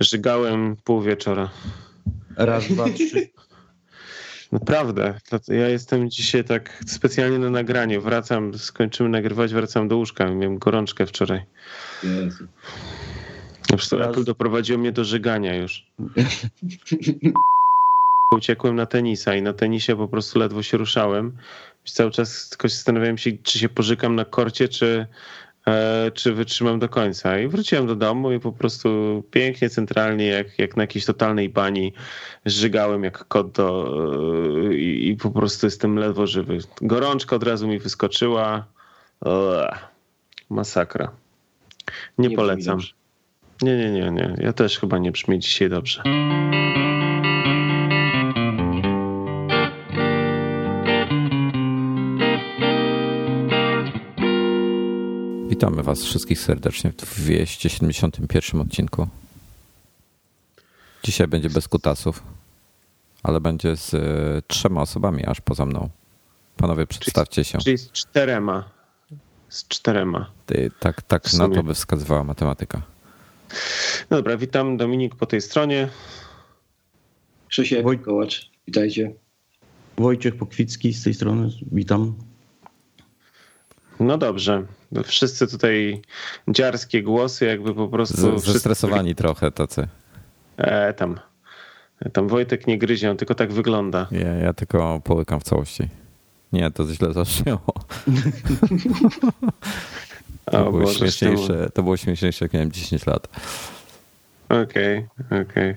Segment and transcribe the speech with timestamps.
[0.00, 1.50] Żygałem pół wieczora.
[2.36, 3.28] Raz, dwa, trzy.
[4.52, 5.20] Naprawdę.
[5.48, 8.00] Ja jestem dzisiaj tak specjalnie na nagranie.
[8.00, 10.30] Wracam, skończymy nagrywać, wracam do łóżka.
[10.30, 11.42] Miałem gorączkę wczoraj.
[12.02, 12.46] Jezu.
[13.62, 14.08] Po prostu Raz.
[14.08, 15.86] Apple doprowadziło mnie do żygania już.
[18.34, 21.36] Uciekłem na tenisa i na tenisie po prostu ledwo się ruszałem.
[21.84, 25.06] Cały czas tylko się zastanawiałem się, czy się pożykam na korcie, czy,
[26.14, 27.38] czy wytrzymam do końca.
[27.38, 31.92] I wróciłem do domu i po prostu pięknie, centralnie, jak, jak na jakiejś totalnej bani,
[32.46, 33.94] żygałem jak kot do,
[34.70, 36.58] e, i, i po prostu jestem ledwo żywy.
[36.80, 38.66] Gorączka od razu mi wyskoczyła.
[40.50, 41.12] Masakra.
[42.18, 42.78] Nie, Nie polecam.
[43.62, 44.34] Nie, nie, nie, nie.
[44.38, 46.02] Ja też chyba nie brzmi dzisiaj dobrze.
[55.62, 59.08] Witamy Was wszystkich serdecznie w 271 odcinku.
[61.04, 62.22] Dzisiaj będzie bez kutasów,
[63.22, 63.98] ale będzie z e,
[64.46, 65.88] trzema osobami aż poza mną.
[66.56, 67.58] Panowie, przedstawcie się.
[67.58, 68.70] Czyli z czterema.
[69.48, 70.30] Z czterema.
[70.46, 72.82] Ty, tak tak na to by wskazywała matematyka.
[74.10, 75.88] No dobra, witam Dominik po tej stronie.
[77.48, 79.14] Krzysiek, Woj- Kołacz, witajcie.
[79.98, 82.14] Wojciech Pokwicki z tej strony, witam.
[84.00, 84.62] No dobrze.
[85.04, 86.02] Wszyscy tutaj
[86.48, 88.16] dziarskie głosy, jakby po prostu.
[88.16, 89.88] Z, wszyscy- zestresowani trochę tacy.
[90.56, 91.20] E, tam.
[92.12, 94.06] Tam Wojtek nie gryzie, on tylko tak wygląda.
[94.10, 95.88] Ja, ja tylko połykam w całości.
[96.52, 97.62] Nie, to źle zabrzmiało.
[100.50, 103.28] To O było, Boże, śmieszniejsze, to było śmieszniejsze, jak miałem 10 lat.
[104.48, 105.06] Okej,
[105.42, 105.74] okej.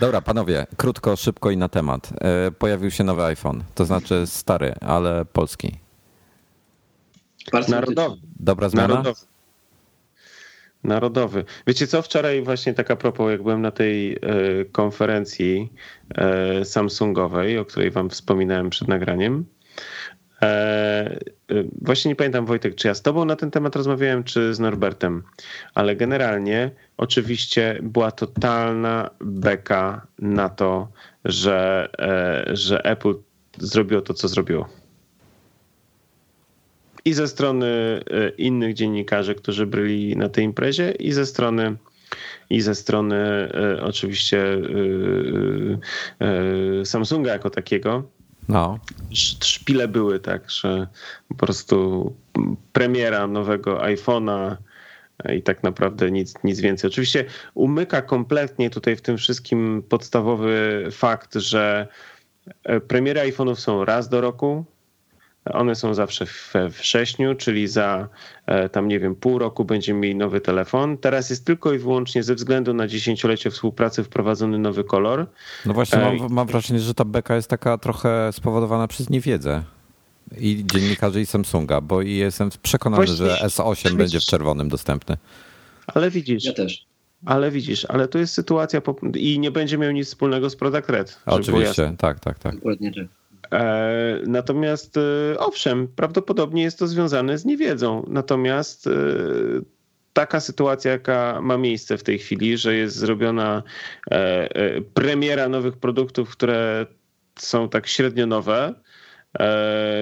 [0.00, 2.10] Dobra, panowie, krótko, szybko i na temat.
[2.20, 5.78] E, Pojawił się nowy iPhone, to znaczy stary, ale polski.
[7.52, 8.16] Bardzo Narodowy.
[8.40, 8.88] Dobra zmiana?
[8.88, 9.20] Narodowy.
[10.84, 11.44] Narodowy.
[11.66, 14.18] Wiecie co, wczoraj właśnie tak a propos, jak byłem na tej e,
[14.72, 15.72] konferencji
[16.14, 19.44] e, Samsungowej, o której wam wspominałem przed nagraniem,
[20.42, 21.18] e,
[21.82, 25.22] właśnie nie pamiętam Wojtek, czy ja z tobą na ten temat rozmawiałem, czy z Norbertem,
[25.74, 30.88] ale generalnie oczywiście była totalna beka na to,
[31.24, 31.88] że,
[32.46, 33.14] że Apple
[33.58, 34.68] zrobiło to, co zrobiło
[37.06, 37.66] i ze strony
[38.10, 41.76] e, innych dziennikarzy, którzy byli na tej imprezie, i ze strony
[42.50, 44.58] i ze strony e, oczywiście
[46.20, 48.02] e, Samsunga jako takiego.
[48.48, 48.78] No,
[49.12, 50.86] Sz- Szpile były tak, że
[51.28, 52.12] po prostu
[52.72, 54.56] premiera nowego iPhone'a
[55.34, 56.88] i tak naprawdę nic, nic więcej.
[56.90, 57.24] Oczywiście
[57.54, 61.88] umyka kompletnie tutaj w tym wszystkim podstawowy fakt, że
[62.88, 64.64] premiery iPhone'ów są raz do roku.
[65.52, 68.08] One są zawsze we wrześniu, czyli za
[68.46, 70.98] e, tam nie wiem, pół roku będziemy mieli nowy telefon.
[70.98, 75.26] Teraz jest tylko i wyłącznie ze względu na dziesięciolecie współpracy wprowadzony nowy kolor.
[75.66, 79.62] no właśnie mam, mam wrażenie, że ta beka jest taka trochę spowodowana przez niewiedzę.
[80.38, 85.16] I dziennikarzy i Samsunga, bo i jestem przekonany, Właśnie- że S8 będzie w czerwonym dostępny.
[85.86, 86.86] Ale widzisz, Ja też.
[87.26, 88.96] ale widzisz, ale tu jest sytuacja po...
[89.14, 91.20] i nie będzie miał nic wspólnego z Product Red.
[91.26, 92.54] Oczywiście, tak, tak, tak.
[92.54, 93.06] Dokładnie tak.
[93.52, 98.06] E, Natomiast e, owszem, prawdopodobnie jest to związane z niewiedzą.
[98.08, 98.90] Natomiast e,
[100.12, 103.62] taka sytuacja, jaka ma miejsce w tej chwili, że jest zrobiona
[104.94, 106.86] premiera nowych produktów, które
[107.38, 108.74] są tak średnio nowe,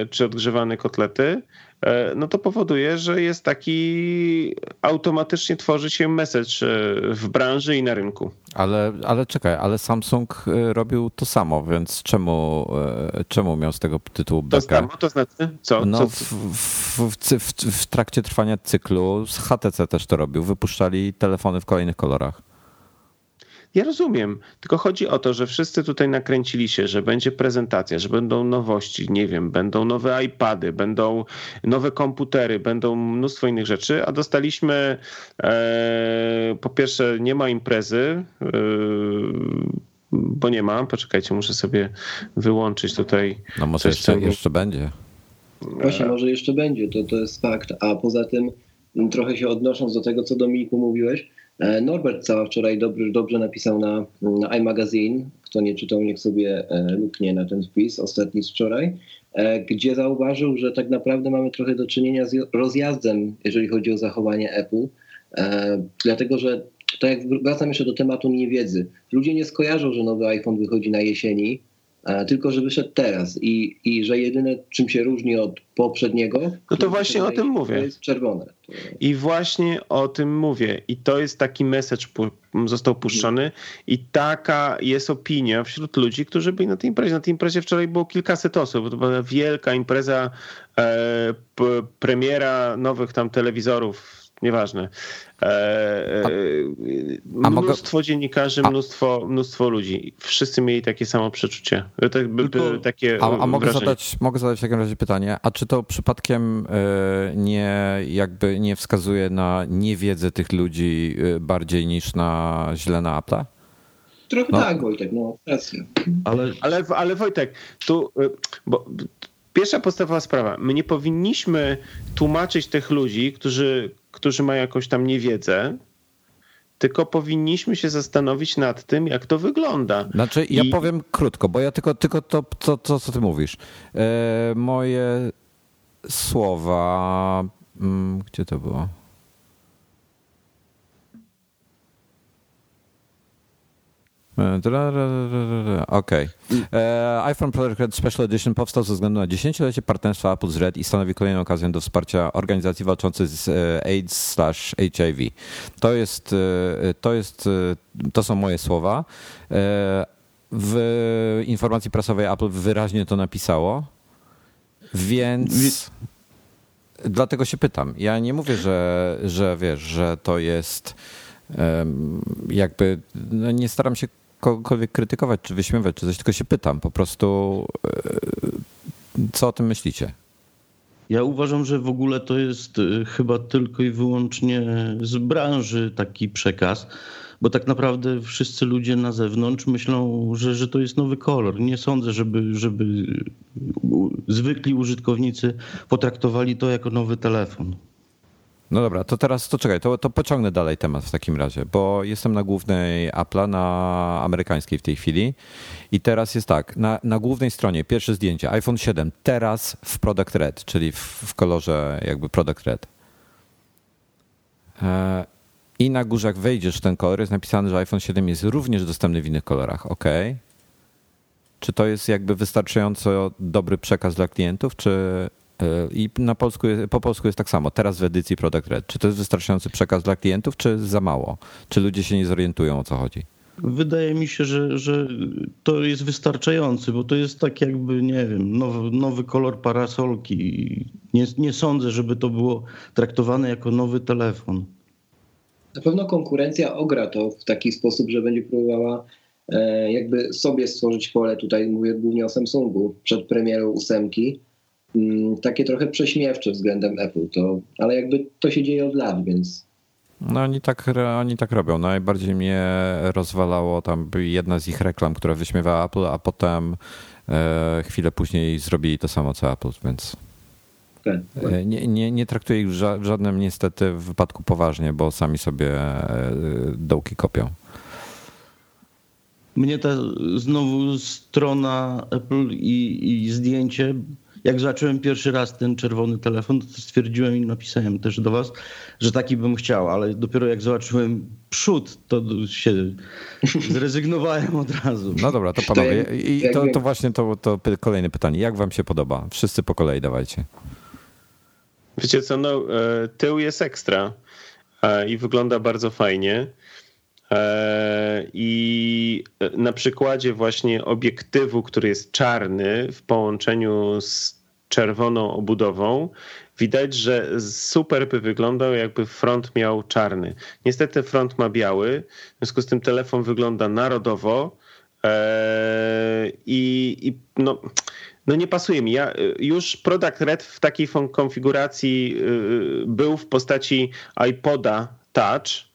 [0.09, 1.41] czy odgrzewane kotlety,
[2.15, 7.93] no to powoduje, że jest taki automatycznie tworzy się message e, w branży i na
[7.93, 8.31] rynku.
[8.53, 12.69] Ale, ale czekaj, ale Samsung y, robił to samo, więc czemu,
[13.27, 14.75] czemu miał z tego tytułu To bekę?
[14.75, 15.85] samo, to znaczy co?
[15.85, 16.23] No, co, w,
[16.97, 20.43] w, w, w trakcie trwania cyklu z HTC też to robił.
[20.43, 22.41] Wypuszczali telefony w kolejnych kolorach.
[23.75, 28.09] Ja rozumiem, tylko chodzi o to, że wszyscy tutaj nakręcili się, że będzie prezentacja, że
[28.09, 31.25] będą nowości, nie wiem, będą nowe iPady, będą
[31.63, 34.97] nowe komputery, będą mnóstwo innych rzeczy, a dostaliśmy
[35.43, 38.51] e, po pierwsze nie ma imprezy, e,
[40.11, 41.89] bo nie ma, poczekajcie, muszę sobie
[42.37, 43.37] wyłączyć tutaj.
[43.59, 44.89] No może Coś jeszcze, jeszcze będzie.
[45.61, 47.73] Właśnie, może jeszcze będzie, to, to jest fakt.
[47.79, 48.51] A poza tym,
[48.95, 51.34] m, trochę się odnosząc do tego, co Dominiku mówiłeś,
[51.81, 56.95] Norbert Cała wczoraj dobrze, dobrze napisał na, na iMagazine, kto nie czytał, niech sobie e,
[56.99, 58.93] luknie na ten wpis, ostatni z wczoraj,
[59.33, 63.97] e, gdzie zauważył, że tak naprawdę mamy trochę do czynienia z rozjazdem, jeżeli chodzi o
[63.97, 64.87] zachowanie Apple,
[65.37, 66.61] e, dlatego że
[66.99, 68.87] tak jak wracam jeszcze do tematu niewiedzy.
[69.11, 71.61] Ludzie nie skojarzą, że nowy iPhone wychodzi na jesieni,
[72.27, 76.51] tylko że wyszedł teraz i, i że jedyne czym się różni od poprzedniego.
[76.71, 77.75] No to właśnie o tym mówię.
[77.75, 78.45] Jest czerwone.
[78.99, 80.81] I właśnie o tym mówię.
[80.87, 82.05] I to jest taki message
[82.65, 83.51] został puszczony
[83.87, 87.13] i taka jest opinia wśród ludzi, którzy byli na tej imprezie.
[87.13, 88.89] Na tej imprezie wczoraj było kilkaset osób.
[88.89, 90.29] To była wielka impreza,
[90.77, 91.33] e,
[91.99, 94.89] premiera nowych tam telewizorów nieważne.
[95.41, 96.29] E, e,
[97.25, 100.13] mnóstwo dziennikarzy, mnóstwo, mnóstwo ludzi.
[100.19, 101.83] Wszyscy mieli takie samo przeczucie.
[102.01, 105.65] Tak, Tylko, takie a, a mogę, zadać, mogę zadać w takim razie pytanie, a czy
[105.65, 113.01] to przypadkiem e, nie jakby nie wskazuje na niewiedzę tych ludzi bardziej niż na źle
[113.01, 113.45] na Apple?
[114.27, 114.59] Trochę no.
[114.59, 115.83] tak, Wojtek, no racja.
[116.25, 117.53] Ale, ale, ale Wojtek,
[117.85, 118.11] tu,
[118.67, 118.85] bo
[119.55, 120.57] pierwsza podstawowa sprawa.
[120.59, 121.77] My nie powinniśmy
[122.15, 125.77] tłumaczyć tych ludzi, którzy, którzy mają jakąś tam niewiedzę,
[126.77, 130.09] tylko powinniśmy się zastanowić nad tym, jak to wygląda.
[130.13, 133.57] Znaczy, ja powiem krótko, bo ja tylko, tylko to, to, to co ty mówisz.
[133.95, 135.31] E, moje
[136.09, 137.43] słowa.
[137.81, 138.87] Mm, gdzie to było?
[145.87, 146.29] Okej.
[146.49, 146.79] Okay.
[146.79, 150.77] E, iPhone Product Red Special Edition powstał ze względu na dziesięciolecie partnerstwa Apple z Red
[150.77, 155.29] i stanowi kolejną okazję do wsparcia organizacji walczących z e, AIDS/HIV.
[155.79, 156.35] To jest,
[156.83, 157.49] e, to jest,
[158.13, 159.05] to są moje słowa.
[160.51, 163.85] W informacji prasowej Apple wyraźnie to napisało,
[164.93, 165.91] więc
[167.05, 167.93] dlatego się pytam.
[167.97, 170.95] Ja nie mówię, że, że wiesz, że to jest
[172.49, 172.99] jakby,
[173.31, 174.07] no nie staram się
[174.45, 177.27] kogokolwiek krytykować, czy wyśmiewać, czy coś, tylko się pytam po prostu,
[177.87, 180.13] e, co o tym myślicie?
[181.09, 184.63] Ja uważam, że w ogóle to jest e, chyba tylko i wyłącznie
[185.01, 186.87] z branży taki przekaz,
[187.41, 191.59] bo tak naprawdę wszyscy ludzie na zewnątrz myślą, że, że to jest nowy kolor.
[191.59, 192.85] Nie sądzę, żeby, żeby
[194.27, 195.53] zwykli użytkownicy
[195.89, 197.75] potraktowali to jako nowy telefon.
[198.71, 202.03] No dobra, to teraz to czekaj, to, to pociągnę dalej temat w takim razie, bo
[202.03, 205.33] jestem na głównej Apple'a, na amerykańskiej w tej chwili
[205.91, 210.35] i teraz jest tak, na, na głównej stronie pierwsze zdjęcie, iPhone 7, teraz w Product
[210.35, 212.87] Red, czyli w, w kolorze jakby Product Red.
[214.81, 215.25] E,
[215.79, 218.85] I na górze jak wejdziesz w ten kolor jest napisane, że iPhone 7 jest również
[218.85, 220.03] dostępny w innych kolorach, ok.
[221.59, 224.89] Czy to jest jakby wystarczająco dobry przekaz dla klientów, czy
[225.91, 227.71] i na polsku, po polsku jest tak samo.
[227.71, 228.87] Teraz w edycji Product Red.
[228.87, 231.37] Czy to jest wystarczający przekaz dla klientów, czy za mało?
[231.69, 233.23] Czy ludzie się nie zorientują o co chodzi?
[233.57, 235.07] Wydaje mi się, że, że
[235.63, 240.85] to jest wystarczający, bo to jest tak jakby, nie wiem, nowy, nowy kolor parasolki.
[241.13, 242.63] Nie, nie sądzę, żeby to było
[242.93, 244.65] traktowane jako nowy telefon.
[245.75, 249.05] Na pewno konkurencja ogra to w taki sposób, że będzie próbowała
[249.49, 254.39] e, jakby sobie stworzyć pole, tutaj mówię głównie o Samsungu, przed premierą ósemki,
[255.41, 259.65] takie trochę prześmiewcze względem Apple, to, ale jakby to się dzieje od lat, więc.
[260.21, 260.85] No oni tak,
[261.19, 261.77] oni tak robią.
[261.77, 262.65] Najbardziej mnie
[263.01, 266.75] rozwalało tam jedna z ich reklam, która wyśmiewała Apple, a potem
[267.29, 270.15] e, chwilę później zrobili to samo co Apple, więc
[271.05, 271.53] tak, tak.
[271.53, 275.73] E, nie, nie, nie traktuję ich w żadnym niestety w wypadku poważnie, bo sami sobie
[275.79, 276.31] e,
[276.77, 277.49] dołki kopią.
[279.55, 279.89] Mnie ta
[280.35, 283.95] znowu strona Apple i, i zdjęcie
[284.45, 288.51] jak zobaczyłem pierwszy raz ten czerwony telefon, to stwierdziłem i napisałem też do was,
[288.99, 292.73] że taki bym chciał, ale dopiero jak zobaczyłem przód, to się
[293.69, 295.15] zrezygnowałem od razu.
[295.21, 298.39] No dobra, to panowie, i to, to właśnie to, to kolejne pytanie.
[298.39, 299.27] Jak wam się podoba?
[299.31, 300.43] Wszyscy po kolei dawajcie.
[301.97, 304.13] Wiecie co, no e, tył jest ekstra
[304.81, 306.47] e, i wygląda bardzo fajnie.
[307.31, 309.23] E, I
[309.57, 316.09] na przykładzie właśnie obiektywu, który jest czarny w połączeniu z czerwoną obudową,
[316.59, 320.35] widać, że super by wyglądał, jakby front miał czarny.
[320.65, 324.57] Niestety front ma biały, w związku z tym telefon wygląda narodowo
[325.03, 327.61] e, i, i no,
[328.27, 328.91] no nie pasuje mi.
[328.91, 333.91] Ja już Product Red w takiej konfiguracji y, był w postaci
[334.29, 335.74] iPoda Touch, E,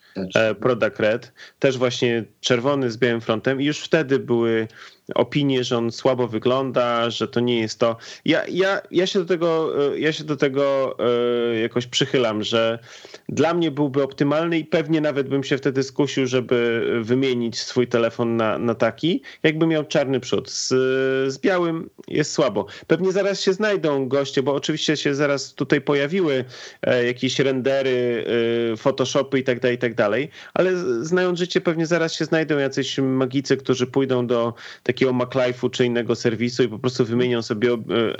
[0.61, 4.69] Product Red, też właśnie czerwony z białym frontem i już wtedy były
[5.15, 7.97] opinie, że on słabo wygląda, że to nie jest to.
[8.25, 12.79] Ja, ja, ja, się, do tego, e, ja się do tego e, jakoś przychylam, że
[13.29, 18.37] dla mnie byłby optymalny i pewnie nawet bym się wtedy skusił, żeby wymienić swój telefon
[18.37, 20.51] na, na taki, jakby miał czarny przód.
[20.51, 20.69] Z,
[21.33, 22.67] z białym jest słabo.
[22.87, 26.45] Pewnie zaraz się znajdą goście, bo oczywiście się zaraz tutaj pojawiły
[26.83, 28.25] e, jakieś rendery,
[28.77, 32.99] Photoshopy i tak dalej, i tak dalej, ale znając życie pewnie zaraz się znajdą jacyś
[32.99, 37.69] magicy, którzy pójdą do takiej takiego MacLife'u czy innego serwisu i po prostu wymienią sobie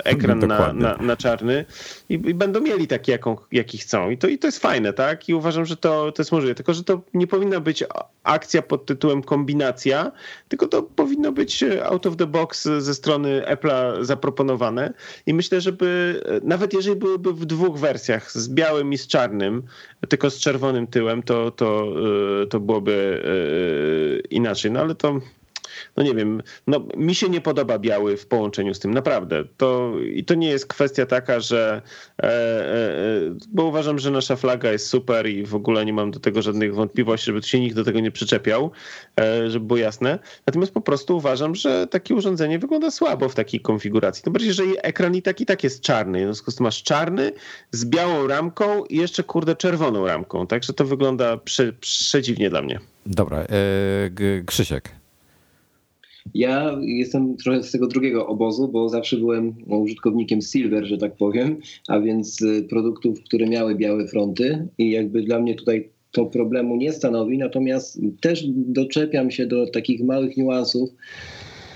[0.03, 1.65] ekran na, na, na, czarny
[2.09, 4.09] i, i, będą mieli taki, jaką, jaki chcą.
[4.09, 5.29] I to, I to jest fajne, tak?
[5.29, 6.55] I uważam, że to, to jest możliwe.
[6.55, 7.83] Tylko, że to nie powinna być
[8.23, 10.11] akcja pod tytułem kombinacja,
[10.49, 14.93] tylko to powinno być out of the box ze strony Apple'a zaproponowane.
[15.25, 19.63] I myślę, żeby nawet jeżeli byłyby w dwóch wersjach, z białym i z czarnym,
[20.09, 21.93] tylko z czerwonym tyłem, to, to,
[22.49, 23.23] to byłoby
[24.29, 24.71] inaczej.
[24.71, 25.19] No ale to
[25.97, 29.43] no nie wiem, no mi się nie podoba biały w połączeniu z tym, naprawdę.
[29.57, 31.81] To, I to nie jest kwestia taka, że,
[32.23, 32.75] e, e,
[33.51, 36.75] bo uważam, że nasza flaga jest super i w ogóle nie mam do tego żadnych
[36.75, 38.71] wątpliwości, żeby tu się nikt do tego nie przyczepiał,
[39.19, 40.19] e, żeby było jasne.
[40.47, 44.23] Natomiast po prostu uważam, że takie urządzenie wygląda słabo w takiej konfiguracji.
[44.23, 46.19] To bardziej, jeżeli ekran i tak i tak jest czarny.
[46.19, 47.31] W związku z tym masz czarny
[47.71, 50.47] z białą ramką i jeszcze kurde czerwoną ramką.
[50.47, 52.79] Także to wygląda prze, przedziwnie dla mnie.
[53.05, 53.45] Dobra,
[54.45, 55.00] Krzysiek.
[56.33, 61.57] Ja jestem trochę z tego drugiego obozu, bo zawsze byłem użytkownikiem Silver, że tak powiem,
[61.87, 66.75] a więc y, produktów, które miały białe fronty i jakby dla mnie tutaj to problemu
[66.75, 70.89] nie stanowi, natomiast też doczepiam się do takich małych niuansów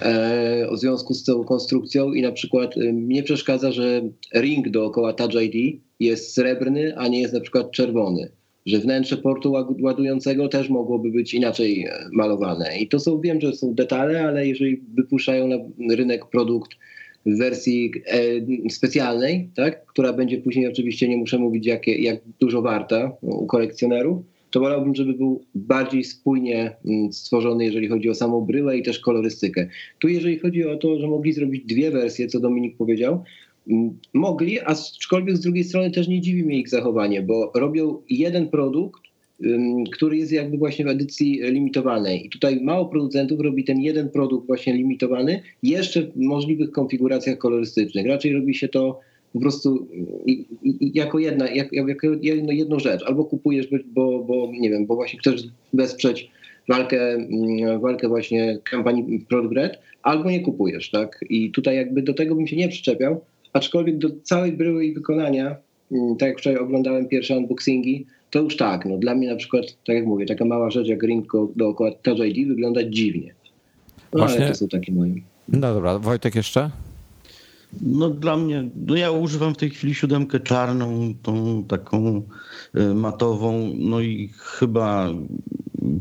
[0.02, 4.02] e, w związku z tą konstrukcją i na przykład y, mnie przeszkadza, że
[4.36, 8.32] ring dookoła Touch ID jest srebrny, a nie jest na przykład czerwony
[8.65, 12.77] że wnętrze portu ładującego też mogłoby być inaczej e, malowane.
[12.79, 15.57] I to są, wiem, że są detale, ale jeżeli wypuszczają na
[15.95, 16.72] rynek produkt
[17.25, 17.91] w wersji
[18.65, 23.45] e, specjalnej, tak, która będzie później oczywiście, nie muszę mówić jak, jak dużo warta u
[23.45, 24.17] kolekcjonerów,
[24.55, 29.00] to wolałbym, żeby był bardziej spójnie mm, stworzony, jeżeli chodzi o samą bryłę i też
[29.00, 29.67] kolorystykę.
[30.00, 33.24] Tu jeżeli chodzi o to, że mogli zrobić dwie wersje, co Dominik powiedział,
[34.13, 39.01] mogli, aczkolwiek z drugiej strony też nie dziwi mnie ich zachowanie, bo robią jeden produkt,
[39.91, 42.25] który jest jakby właśnie w edycji limitowanej.
[42.25, 48.07] I tutaj mało producentów robi ten jeden produkt właśnie limitowany, jeszcze w możliwych konfiguracjach kolorystycznych.
[48.07, 49.00] Raczej robi się to
[49.34, 49.88] po prostu
[50.81, 52.07] jako jedna, jako
[52.51, 53.03] jedną rzecz.
[53.03, 55.43] Albo kupujesz, bo, bo nie wiem, bo właśnie chcesz
[55.74, 56.31] wesprzeć
[56.69, 57.27] walkę,
[57.81, 61.25] walkę właśnie kampanii Product Red, albo nie kupujesz, tak?
[61.29, 63.22] I tutaj jakby do tego bym się nie przyczepiał,
[63.56, 65.56] aczkolwiek do całej bryły i wykonania,
[65.92, 69.66] mm, tak jak wczoraj oglądałem pierwsze unboxingi, to już tak, no dla mnie na przykład,
[69.86, 73.34] tak jak mówię, taka mała rzecz jak ring dookoła Touch ID wygląda dziwnie.
[74.14, 74.38] No Właśnie...
[74.38, 75.14] ale to są takie moje.
[75.48, 76.72] No dobra, Wojtek jeszcze?
[77.82, 82.22] No dla mnie, no ja używam w tej chwili siódemkę czarną, tą taką
[82.74, 85.10] e, matową, no i chyba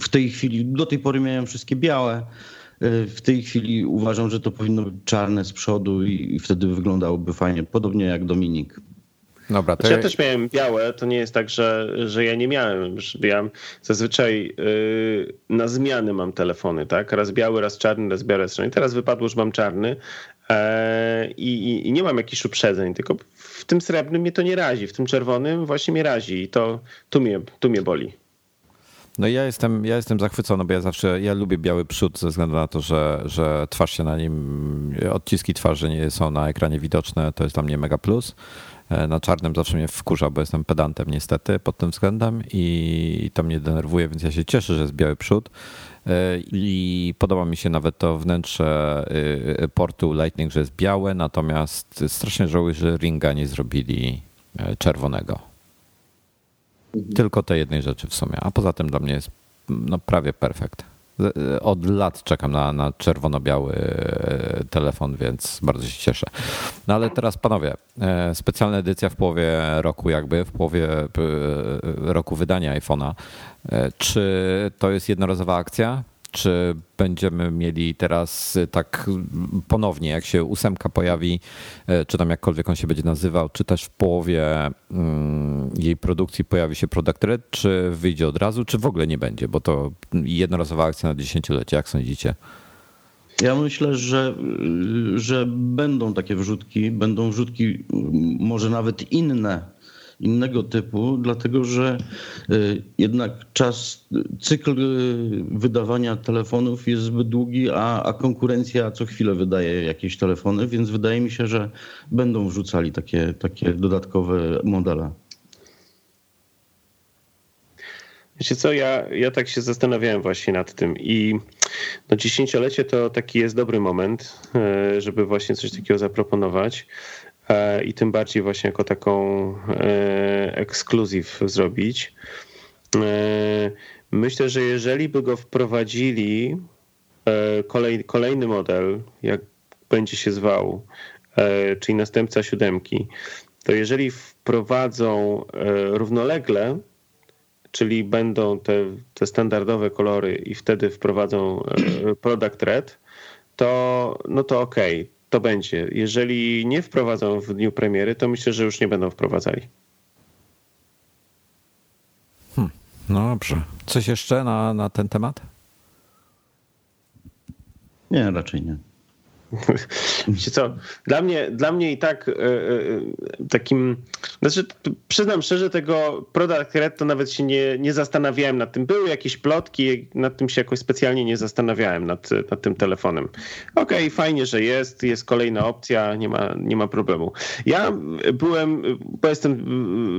[0.01, 2.23] w tej chwili, do tej pory miałem wszystkie białe,
[3.09, 7.62] w tej chwili uważam, że to powinno być czarne z przodu i wtedy wyglądałoby fajnie,
[7.62, 8.81] podobnie jak Dominik.
[9.50, 12.97] Dobra, to ja też miałem białe, to nie jest tak, że, że ja nie miałem.
[13.21, 13.45] Ja
[13.83, 17.12] zazwyczaj yy, na zmiany mam telefony, tak?
[17.12, 18.71] Raz biały, raz czarny, raz biały, raz czarny.
[18.71, 19.97] Teraz wypadło, że mam czarny
[20.50, 24.87] e, i, i, nie mam jakichś uprzedzeń, tylko w tym srebrnym mnie to nie razi,
[24.87, 28.24] w tym czerwonym właśnie mnie razi i to tu mnie, tu mnie boli.
[29.18, 32.54] No ja jestem, ja jestem zachwycony, bo ja zawsze, ja lubię biały przód ze względu
[32.54, 37.33] na to, że, że twarz się na nim, odciski twarzy nie są na ekranie widoczne,
[37.33, 38.35] to jest dla mnie mega plus.
[38.88, 43.42] E, na czarnym zawsze mnie wkurza, bo jestem pedantem niestety pod tym względem i to
[43.42, 45.50] mnie denerwuje, więc ja się cieszę, że jest biały przód.
[46.06, 49.04] E, I podoba mi się nawet to wnętrze
[49.59, 54.23] e, portu Lightning, że jest białe, natomiast strasznie żałuję, że ringa nie zrobili
[54.78, 55.54] czerwonego.
[56.97, 57.13] Mhm.
[57.13, 59.31] Tylko tej jednej rzeczy w sumie, a poza tym dla mnie jest
[59.69, 60.85] no, prawie perfekt.
[61.61, 66.27] Od lat czekam na, na czerwono-biały e, telefon, więc bardzo się cieszę.
[66.87, 71.09] No ale teraz panowie, e, specjalna edycja w połowie roku, jakby w połowie e,
[71.99, 73.15] roku wydania iPhone'a.
[73.99, 76.03] Czy to jest jednorazowa akcja?
[76.35, 79.11] Czy będziemy mieli teraz y, tak
[79.69, 81.41] ponownie, jak się ósemka pojawi,
[81.91, 86.45] y, czy tam jakkolwiek on się będzie nazywał, czy też w połowie mm, jej produkcji
[86.45, 89.93] pojawi się Product Red, czy wyjdzie od razu, czy w ogóle nie będzie, bo to
[90.12, 92.35] jednorazowa akcja na dziesięciolecie, jak sądzicie?
[93.43, 94.35] Ja myślę, że,
[95.14, 97.85] y, że będą takie wrzutki, będą wrzutki
[98.41, 99.74] może nawet inne
[100.21, 101.99] innego typu, dlatego że
[102.50, 104.09] y, jednak czas,
[104.40, 110.66] cykl y, wydawania telefonów jest zbyt długi, a, a konkurencja co chwilę wydaje jakieś telefony,
[110.66, 111.71] więc wydaje mi się, że
[112.11, 115.11] będą wrzucali takie, takie dodatkowe modele.
[118.40, 121.40] Wiecie co, ja, ja tak się zastanawiałem właśnie nad tym i
[122.11, 126.87] no dziesięciolecie to taki jest dobry moment, e, żeby właśnie coś takiego zaproponować.
[127.49, 129.15] E, i tym bardziej właśnie jako taką
[129.69, 132.15] e, ekskluzyw zrobić.
[132.97, 133.71] E,
[134.11, 136.57] myślę, że jeżeli by go wprowadzili
[137.67, 139.41] kolej, kolejny model, jak
[139.89, 140.87] będzie się zwał,
[141.81, 143.09] czyli następca siódemki,
[143.65, 145.45] to jeżeli wprowadzą
[145.91, 146.79] równolegle,
[147.71, 148.73] czyli będą te,
[149.15, 151.65] te standardowe kolory i wtedy wprowadzą
[152.21, 152.99] product red,
[153.57, 155.88] to no to okej, okay, to będzie.
[155.93, 159.62] Jeżeli nie wprowadzą w dniu premiery, to myślę, że już nie będą wprowadzali.
[162.57, 162.73] Hmm,
[163.09, 163.62] no dobrze.
[163.87, 165.41] Coś jeszcze na, na ten temat?
[168.11, 168.76] Nie, raczej nie.
[170.29, 173.97] Wiecie co, dla mnie, dla mnie i tak e, e, takim,
[174.43, 174.67] znaczy
[175.09, 178.87] przyznam szczerze, tego Product Red to nawet się nie, nie zastanawiałem nad tym.
[178.87, 183.29] Były jakieś plotki, nad tym się jakoś specjalnie nie zastanawiałem, nad, nad tym telefonem.
[183.75, 187.33] Okej, okay, fajnie, że jest, jest kolejna opcja, nie ma, nie ma problemu.
[187.67, 187.93] Ja
[188.35, 189.65] byłem, bo jestem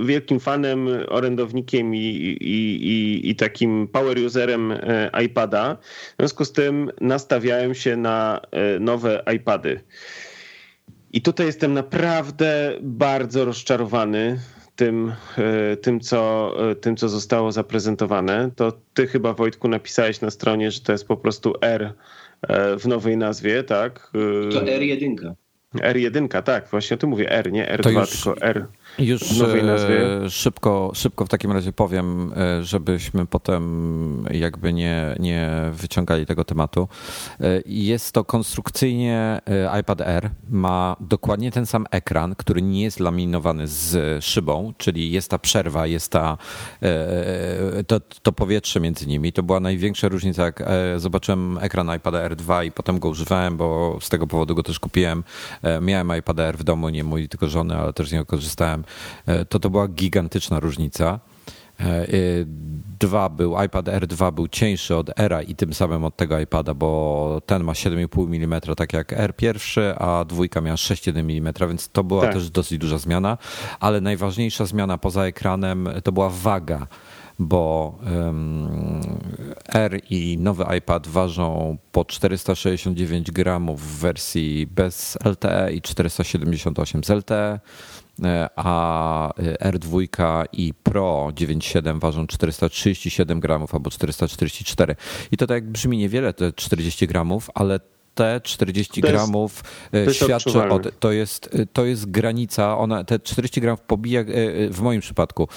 [0.06, 5.78] wielkim fanem, orędownikiem i, i, i, i takim power userem e, iPada,
[6.14, 8.42] w związku z tym nastawiałem się na
[8.80, 9.82] nowe iPady.
[11.14, 14.40] I tutaj jestem naprawdę bardzo rozczarowany
[14.76, 18.52] tym, e, tym, co, e, tym, co zostało zaprezentowane.
[18.56, 21.94] To ty chyba, Wojtku, napisałeś na stronie, że to jest po prostu R
[22.42, 24.12] e, w nowej nazwie, tak?
[24.52, 25.34] To R1.
[25.76, 28.66] R1, tak, właśnie o tym mówię, R, nie R2, już, tylko R.
[29.00, 36.26] Już e, szybko, szybko w takim razie powiem, e, żebyśmy potem jakby nie, nie wyciągali
[36.26, 36.88] tego tematu.
[37.42, 39.42] E, jest to konstrukcyjnie
[39.80, 45.30] iPad Air, ma dokładnie ten sam ekran, który nie jest laminowany z szybą, czyli jest
[45.30, 46.38] ta przerwa, jest ta,
[47.88, 49.34] to, to powietrze między nimi.
[49.34, 50.64] To była największa różnica, jak
[50.98, 54.80] zobaczyłem ekran iPad Air 2 i potem go używałem, bo z tego powodu go też
[54.80, 55.24] kupiłem.
[55.82, 58.85] Miałem iPad Air w domu, nie mój, tylko żony, ale też z niego korzystałem
[59.50, 61.20] to to była gigantyczna różnica.
[61.80, 62.08] E, e,
[63.00, 67.42] dwa był, iPad R2 był cieńszy od Era i tym samym od tego iPada, bo
[67.46, 72.04] ten ma 7,5 mm, tak jak R pierwszy, a dwójka miała 6,1 mm, więc to
[72.04, 72.34] była tak.
[72.34, 73.38] też dosyć duża zmiana.
[73.80, 76.88] Ale najważniejsza zmiana poza ekranem to była waga
[77.40, 77.96] bo
[79.74, 87.10] R i nowy iPad ważą po 469 gramów w wersji bez LTE i 478 z
[87.10, 87.60] LTE.
[88.24, 90.08] E, a e, R2
[90.54, 94.96] i Pro 9.7 ważą 437 gramów albo 444.
[95.32, 97.80] I to tak brzmi niewiele, te 40 gramów, ale
[98.16, 103.20] te 40 to gramów jest, to świadczy o to jest, to jest granica, ona te
[103.20, 104.26] 40 gramów pobija e,
[104.70, 105.48] w moim przypadku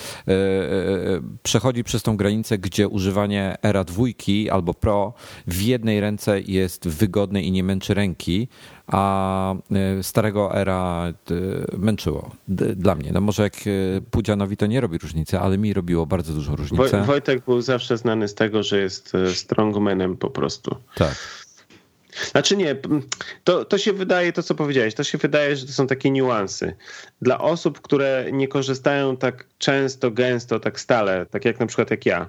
[1.42, 5.14] przechodzi przez tą granicę, gdzie używanie Era dwójki albo Pro
[5.47, 8.49] w jednej ręce jest wygodne i nie męczy ręki,
[8.87, 12.31] a e, starego era e, męczyło
[12.77, 13.12] dla mnie.
[13.12, 17.03] No może jak e, Pudzianowi to nie robi różnicy, ale mi robiło bardzo dużą różnicę.
[17.05, 20.77] Wojtek był zawsze znany z tego, że jest strongmanem po prostu.
[20.94, 21.48] Tak.
[22.31, 22.76] Znaczy nie,
[23.44, 26.72] to, to się wydaje, to co powiedziałeś, to się wydaje, że to są takie niuanse.
[27.22, 32.07] Dla osób, które nie korzystają tak często, gęsto, tak stale, tak jak na przykład jak
[32.07, 32.28] ja,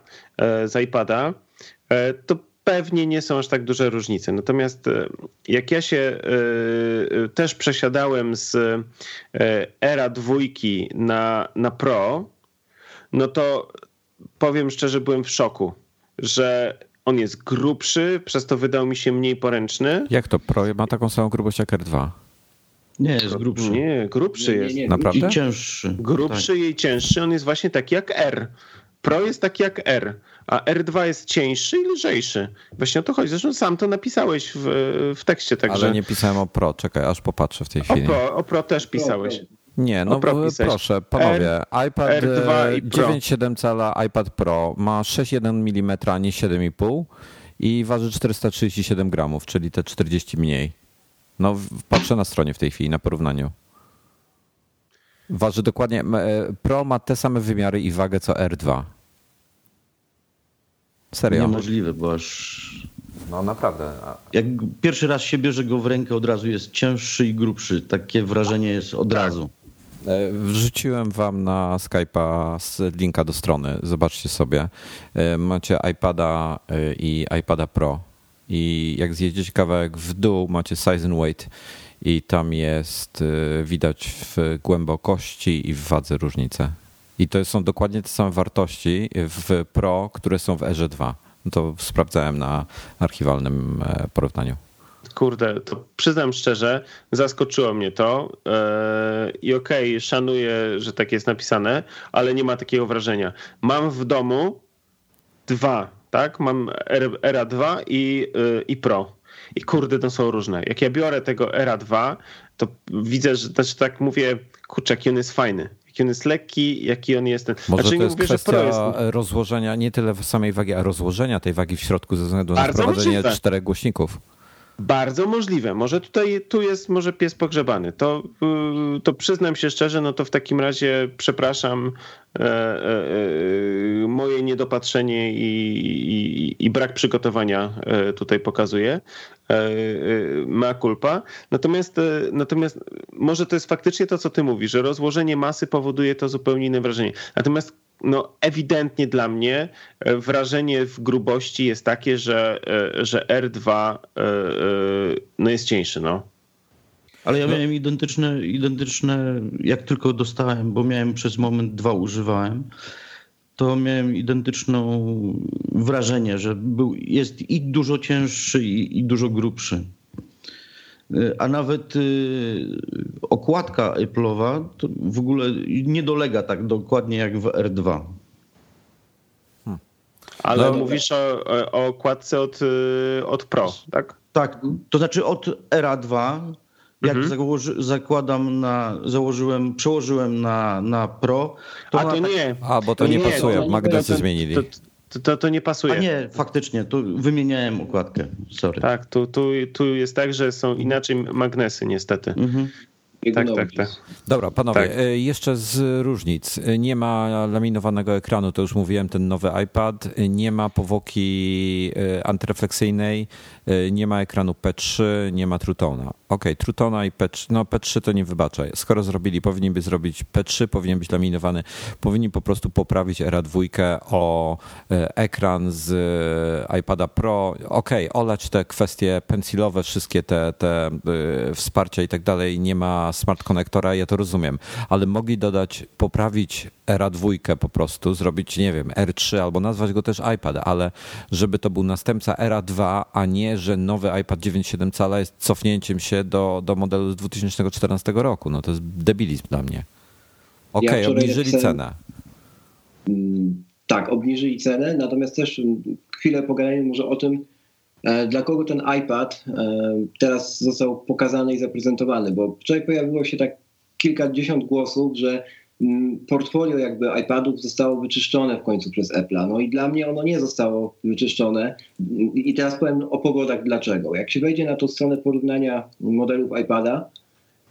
[0.65, 1.34] z iPada,
[2.25, 2.38] to
[2.69, 4.32] pewnie nie są aż tak duże różnice.
[4.32, 5.10] Natomiast e,
[5.47, 6.21] jak ja się e,
[7.23, 8.58] e, też przesiadałem z
[9.82, 12.30] era dwójki na, na Pro,
[13.13, 13.71] no to
[14.39, 15.73] powiem szczerze, byłem w szoku,
[16.17, 16.78] że
[17.10, 20.06] on jest grubszy, przez to wydał mi się mniej poręczny.
[20.10, 22.10] Jak to Pro ma taką samą grubość jak R2?
[23.00, 23.69] Nie, jest grubszy.
[23.69, 24.76] Nie, grubszy jest.
[24.76, 25.28] Nie, nie, Naprawdę?
[25.28, 25.95] I cięższy.
[26.00, 26.58] Grubszy tak.
[26.58, 28.48] i cięższy, on jest właśnie taki jak R.
[29.02, 32.48] Pro jest taki jak R, a R2 jest cieńszy i lżejszy.
[32.78, 33.30] Właśnie o to chodzi.
[33.30, 35.58] Zresztą sam to napisałeś w, w tekście.
[35.58, 35.86] Także...
[35.86, 38.04] Ale nie pisałem o Pro, czekaj, aż popatrzę w tej chwili.
[38.04, 39.41] O Pro, o Pro też pisałeś.
[39.80, 40.20] Nie, no
[40.58, 47.04] proszę, panowie, R, iPad R2 9,7 cala iPad Pro ma 6,1 mm, nie 7,5
[47.60, 50.72] i waży 437 gramów, czyli te 40 mniej.
[51.39, 51.56] No
[51.89, 53.52] patrzę na stronie w tej chwili, na porównaniu.
[55.30, 56.02] Waży dokładnie.
[56.02, 58.84] E, Pro ma te same wymiary i wagę co R2.
[61.15, 61.42] Serio?
[61.42, 62.89] Niemożliwe, bo aż.
[63.32, 63.92] No naprawdę.
[64.34, 64.46] Jak
[64.82, 67.82] pierwszy raz się bierze go w rękę, od razu jest cięższy i grubszy.
[67.82, 69.50] Takie wrażenie jest od razu.
[70.08, 72.60] E, wrzuciłem wam na Skype'a
[72.98, 73.80] linka do strony.
[73.84, 74.70] Zobaczcie sobie.
[75.14, 76.60] E, macie iPada
[77.00, 78.00] i iPada Pro.
[78.50, 81.50] I jak zjedziecie kawałek w dół, macie size and weight
[82.02, 83.24] i tam jest,
[83.64, 86.72] widać w głębokości i w wadze różnice.
[87.20, 91.16] I to są dokładnie te same wartości w Pro, które są w Erze 2.
[91.52, 92.66] To sprawdzałem na
[93.00, 94.56] archiwalnym e, porównaniu.
[95.15, 101.28] Kurde, to przyznam szczerze, zaskoczyło mnie to e, i okej, okay, szanuję, że tak jest
[101.28, 103.34] napisane, ale nie ma takiego wrażenia.
[103.62, 104.62] Mam w domu
[105.48, 106.39] dwa tak?
[106.39, 106.69] Mam
[107.22, 108.28] Era 2 i,
[108.67, 109.15] i Pro.
[109.56, 110.63] I kurde, to są różne.
[110.67, 112.17] Jak ja biorę tego Era 2,
[112.58, 112.67] to
[113.04, 115.69] widzę, że znaczy tak mówię, kurczę, jaki on jest fajny.
[115.88, 117.48] Jaki on jest lekki, jaki on jest.
[117.48, 118.80] Może znaczy, to jest mówię, kwestia jest...
[118.98, 122.84] rozłożenia, nie tyle samej wagi, a rozłożenia tej wagi w środku ze względu na Bardzo
[122.84, 124.17] wprowadzenie czterech głośników.
[124.80, 125.74] Bardzo możliwe.
[125.74, 127.92] Może tutaj tu jest może pies pogrzebany.
[127.92, 128.24] To,
[128.98, 131.92] y, to przyznam się szczerze, no to w takim razie przepraszam
[132.39, 132.84] e, e,
[134.04, 137.74] e, moje niedopatrzenie i, i, i brak przygotowania
[138.15, 139.02] tutaj pokazuje.
[140.48, 141.22] Ma culpa.
[141.52, 141.96] Natomiast,
[142.32, 142.80] natomiast
[143.14, 146.82] może to jest faktycznie to, co ty mówisz, że rozłożenie masy powoduje to zupełnie inne
[146.82, 147.12] wrażenie.
[147.36, 152.60] Natomiast no ewidentnie dla mnie e, wrażenie w grubości jest takie, że,
[152.98, 154.24] e, że R2 e,
[155.40, 156.02] no jest cieńszy.
[156.02, 156.24] No.
[157.26, 157.54] Ale ja no.
[157.54, 162.64] miałem identyczne, identyczne, jak tylko dostałem, bo miałem przez moment dwa używałem,
[163.60, 165.04] to miałem identyczną
[165.72, 169.84] wrażenie, że był, jest i dużo cięższy, i, i dużo grubszy.
[171.39, 172.02] A nawet y,
[173.22, 174.63] okładka Apple'owa
[175.02, 178.02] w ogóle nie dolega tak dokładnie jak w R2.
[179.65, 179.80] Hmm.
[180.43, 184.15] Ale no, mówisz o, o okładce od, y, od Pro, tak?
[184.34, 186.54] Tak, to znaczy od Era 2
[187.02, 187.30] jak mhm.
[187.30, 191.56] założy, zakładam na, założyłem, przełożyłem na, na Pro.
[191.92, 192.56] To A to tak, nie.
[192.62, 194.56] A, bo to, to nie, nie, pasuje, magnesy zmienili.
[194.56, 194.62] To,
[195.10, 195.94] to, to, to, nie pasuje.
[195.94, 198.82] A nie, faktycznie, tu wymieniałem układkę, sorry.
[198.82, 202.34] Tak, tu, tu, tu jest tak, że są inaczej magnesy niestety.
[202.38, 202.70] Mhm.
[203.36, 203.90] Tak, tak, tak.
[204.28, 204.98] Dobra, panowie, tak.
[204.98, 206.58] E, jeszcze z różnic.
[206.58, 210.10] E, nie ma laminowanego ekranu, to już mówiłem, ten nowy iPad.
[210.16, 211.92] E, nie ma powłoki
[212.24, 213.28] antyrefleksyjnej,
[213.92, 216.14] nie ma ekranu P3, nie ma Trutona.
[216.30, 218.64] OK, Trutona i P3, no P3 to nie wybacza.
[218.76, 221.64] Skoro zrobili, powinni by zrobić P3, powinien być laminowany,
[222.02, 223.60] powinni po prostu poprawić Era 2
[224.12, 224.58] o
[225.16, 225.90] ekran z
[226.80, 227.56] iPada Pro.
[227.70, 230.92] OK, olać te kwestie pensilowe, wszystkie te, te
[231.56, 236.68] wsparcia i tak dalej, nie ma smart konektora, ja to rozumiem, ale mogli dodać, poprawić
[236.88, 240.92] Era dwójkę po prostu, zrobić, nie wiem, R3 albo nazwać go też iPad, ale
[241.32, 246.00] żeby to był następca Era 2, a nie, że nowy iPad 9,7 cala jest cofnięciem
[246.00, 248.50] się do, do modelu z 2014 roku.
[248.50, 249.84] No to jest debilizm dla mnie.
[250.74, 251.93] Okej, okay, ja obniżyli cenę.
[253.10, 255.62] Mm, tak, obniżyli cenę, natomiast też
[256.17, 257.45] chwilę pogadajmy może o tym,
[258.04, 262.32] E, dla kogo ten iPad e, teraz został pokazany i zaprezentowany?
[262.32, 263.58] Bo wczoraj pojawiło się tak
[263.98, 265.43] kilkadziesiąt głosów, że mm,
[266.28, 269.48] portfolio jakby iPadów zostało wyczyszczone w końcu przez Apple'a.
[269.48, 271.76] No i dla mnie ono nie zostało wyczyszczone.
[272.36, 274.15] I teraz powiem o powodach dlaczego.
[274.15, 277.10] Jak się wejdzie na tą stronę porównania modelów iPada,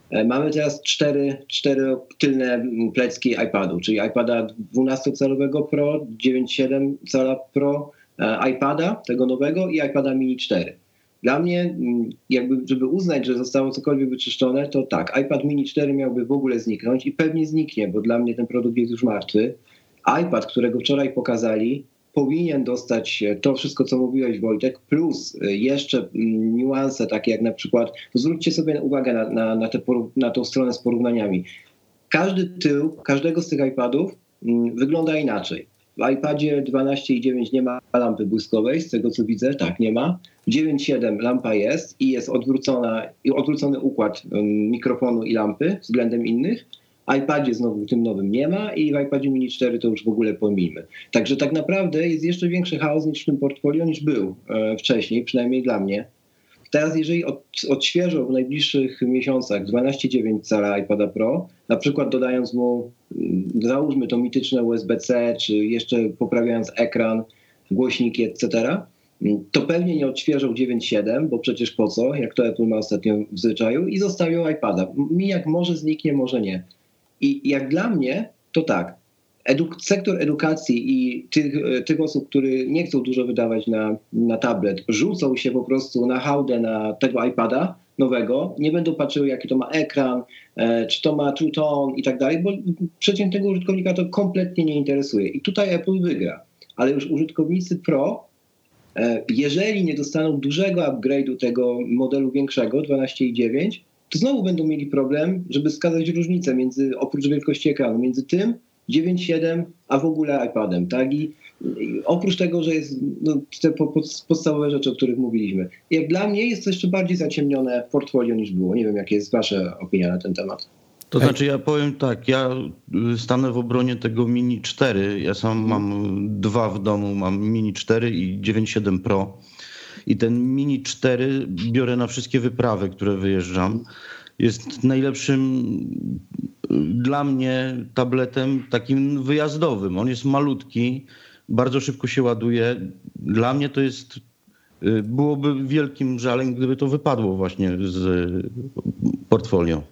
[0.09, 7.91] e, mamy teraz cztery, cztery tylne plecki iPadu, czyli iPada 12-calowego Pro, 9,7 cala Pro,
[8.19, 10.75] E, iPada, tego nowego i iPada mini 4.
[11.23, 15.93] Dla mnie, mm, jakby, żeby uznać, że zostało cokolwiek wyczyszczone, to tak, iPad mini 4
[15.93, 19.53] miałby w ogóle zniknąć i pewnie zniknie, bo dla mnie ten produkt jest już martwy.
[20.21, 26.55] iPad, którego wczoraj pokazali, powinien dostać to wszystko, co mówiłeś Wojtek, plus e, jeszcze mm,
[26.55, 29.79] niuanse takie jak na przykład, zwróćcie sobie uwagę na, na, na, te,
[30.15, 31.43] na tą stronę z porównaniami.
[32.09, 35.67] Każdy tył każdego z tych iPadów mm, wygląda inaczej.
[35.99, 40.19] W iPadzie 12.9 nie ma lampy błyskowej, z tego co widzę, tak, nie ma.
[40.47, 46.65] W 9.7 lampa jest i jest odwrócona, odwrócony układ mikrofonu i lampy względem innych.
[47.07, 50.07] W iPadzie znowu tym nowym nie ma i w iPadzie mini 4 to już w
[50.07, 50.85] ogóle pomijmy.
[51.11, 55.23] Także tak naprawdę jest jeszcze większy chaos niż w tym portfolio niż był e, wcześniej,
[55.23, 56.05] przynajmniej dla mnie.
[56.69, 62.91] Teraz jeżeli od, odświeżą w najbliższych miesiącach 12,9 cala iPada Pro, na przykład dodając mu,
[63.15, 67.23] mm, załóżmy to mityczne USB-C, czy jeszcze poprawiając ekran,
[67.71, 68.47] głośniki, etc.,
[69.21, 73.17] mm, to pewnie nie odświeżą 9.7, bo przecież po co, jak to Apple ma ostatnio
[73.31, 74.87] w zwyczaju, i zostawią iPada.
[75.11, 76.63] Mi jak może zniknie, może nie.
[77.21, 78.98] I jak dla mnie, to tak,
[79.49, 81.53] eduk sektor edukacji i tych,
[81.85, 86.19] tych osób, które nie chcą dużo wydawać na, na tablet, rzucą się po prostu na
[86.19, 90.23] hałdę na tego iPada nowego, nie będą patrzyły, jaki to ma ekran,
[90.55, 92.51] e, czy to ma True Tone i tak dalej, bo
[92.99, 95.27] przeciętnego użytkownika to kompletnie nie interesuje.
[95.27, 96.41] I tutaj Apple wygra.
[96.75, 98.23] Ale już użytkownicy Pro,
[98.95, 105.43] e, jeżeli nie dostaną dużego upgrade'u tego modelu większego, 12,9, to znowu będą mieli problem,
[105.49, 108.53] żeby wskazać różnicę między, oprócz wielkości ekranu, między tym,
[108.89, 111.13] 9.7, a w ogóle iPadem, tak?
[111.13, 111.33] I,
[111.79, 113.93] i oprócz tego, że jest no, te po,
[114.27, 115.69] podstawowe rzeczy, o których mówiliśmy.
[115.91, 118.75] Jak dla mnie jest to jeszcze bardziej zaciemnione w portfolio niż było.
[118.75, 120.69] Nie wiem, jaka jest wasza opinia na ten temat.
[121.09, 122.49] To znaczy ja powiem tak, ja
[123.17, 125.19] stanę w obronie tego Mini 4.
[125.19, 129.37] Ja sam mam dwa w domu, mam Mini 4 i 9.7 Pro.
[130.07, 133.83] I ten Mini 4 biorę na wszystkie wyprawy, które wyjeżdżam.
[134.39, 135.63] Jest najlepszym
[136.93, 139.97] dla mnie tabletem takim wyjazdowym.
[139.97, 141.05] On jest malutki,
[141.49, 142.91] bardzo szybko się ładuje.
[143.15, 144.19] Dla mnie to jest
[145.03, 148.31] byłoby wielkim żalem, gdyby to wypadło właśnie z
[149.29, 149.83] portfolio.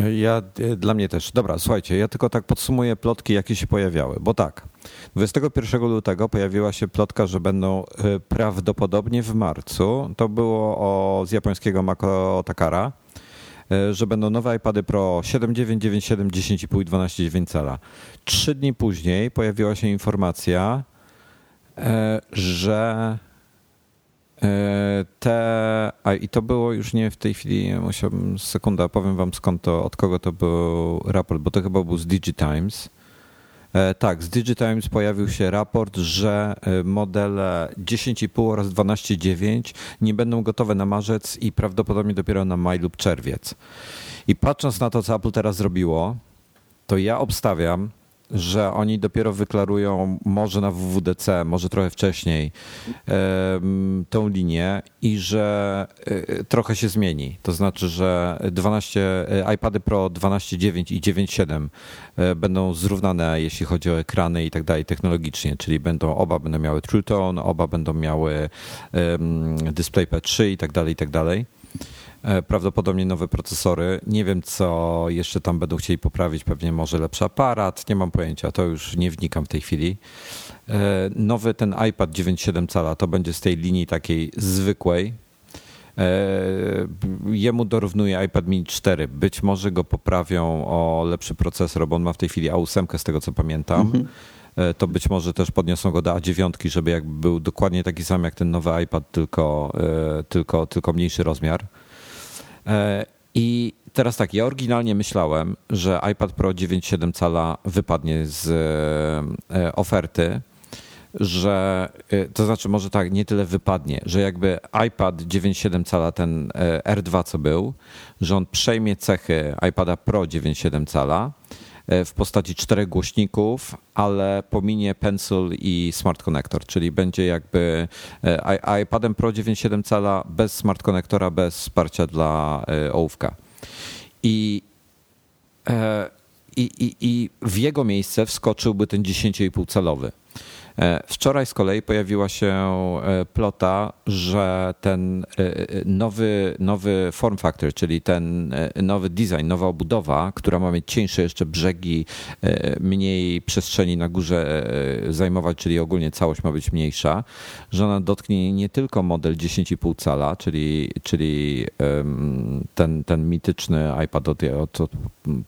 [0.00, 1.32] Ja, e, dla mnie też.
[1.32, 4.68] Dobra, słuchajcie, ja tylko tak podsumuję plotki, jakie się pojawiały, bo tak,
[5.16, 11.32] 21 lutego pojawiła się plotka, że będą e, prawdopodobnie w marcu, to było o, z
[11.32, 12.92] japońskiego Mako Takara,
[13.70, 17.78] e, że będą nowe iPady Pro 7.9, 9.7, 10.5 i 12.9 cala.
[18.24, 20.84] Trzy dni później pojawiła się informacja,
[22.32, 23.18] że
[25.18, 29.62] te, a i to było już nie w tej chwili, musiałbym, sekunda, powiem wam skąd
[29.62, 32.88] to, od kogo to był raport, bo to chyba był z DigiTimes.
[33.72, 40.42] E, tak, z DigiTimes pojawił się raport, że e, modele 10,5 oraz 12,9 nie będą
[40.42, 43.54] gotowe na marzec i prawdopodobnie dopiero na maj lub czerwiec.
[44.28, 46.16] I patrząc na to, co Apple teraz zrobiło,
[46.86, 47.90] to ja obstawiam,
[48.32, 52.52] że oni dopiero wyklarują może na WWDC, może trochę wcześniej
[54.10, 57.38] tą linię i że e, trochę się zmieni.
[57.42, 59.00] To znaczy, że 12,
[59.48, 61.68] e, iPady Pro 12.9 i 9.7
[62.16, 66.58] e, będą zrównane, jeśli chodzi o ekrany i tak dalej technologicznie, czyli będą oba będą
[66.58, 68.48] miały True Tone, oba będą miały
[69.72, 71.46] DisplayPad 3 i tak dalej, i tak dalej.
[72.22, 74.00] E, prawdopodobnie nowe procesory.
[74.06, 76.44] Nie wiem, co jeszcze tam będą chcieli poprawić.
[76.44, 77.88] Pewnie może lepszy aparat.
[77.88, 78.52] Nie mam pojęcia.
[78.52, 79.96] To już nie wnikam w tej chwili.
[80.68, 85.14] E, nowy ten iPad 9,7 cala to będzie z tej linii takiej zwykłej.
[85.98, 86.12] E,
[87.26, 89.08] jemu dorównuje iPad mini 4.
[89.08, 93.04] Być może go poprawią o lepszy procesor, bo on ma w tej chwili A8 z
[93.04, 93.80] tego co pamiętam.
[93.80, 94.08] Mhm
[94.78, 98.34] to być może też podniosą go do A9, żeby jakby był dokładnie taki sam jak
[98.34, 99.72] ten nowy iPad, tylko,
[100.28, 101.66] tylko, tylko mniejszy rozmiar.
[102.66, 108.48] E, I teraz tak, ja oryginalnie myślałem, że iPad Pro 9,7 cala wypadnie z
[109.50, 110.40] e, oferty,
[111.14, 116.48] że e, to znaczy może tak, nie tyle wypadnie, że jakby iPad 9,7 cala, ten
[116.84, 117.74] R2 co był,
[118.20, 124.94] że on przejmie cechy iPada Pro 9,7 cala, E, w postaci czterech głośników, ale pominie
[124.94, 127.88] Pencil i Smart Connector, czyli będzie jakby
[128.24, 133.34] e, iPadem Pro 9,7 cala bez Smart Connectora, bez wsparcia dla e, ołówka.
[134.22, 134.62] I,
[136.56, 140.12] i, i, i w jego miejsce wskoczyłby ten 10,5 calowy.
[140.78, 145.54] E, wczoraj z kolei pojawiła się e, plota, że ten e,
[145.84, 151.46] nowy, nowy form factor, czyli ten nowy design, nowa obudowa, która ma mieć cieńsze jeszcze
[151.46, 152.06] brzegi,
[152.80, 154.66] mniej przestrzeni na górze
[155.08, 157.24] zajmować, czyli ogólnie całość ma być mniejsza,
[157.70, 161.66] że ona dotknie nie tylko model 10,5 cala, czyli, czyli
[162.74, 164.90] ten, ten mityczny iPad od, od, od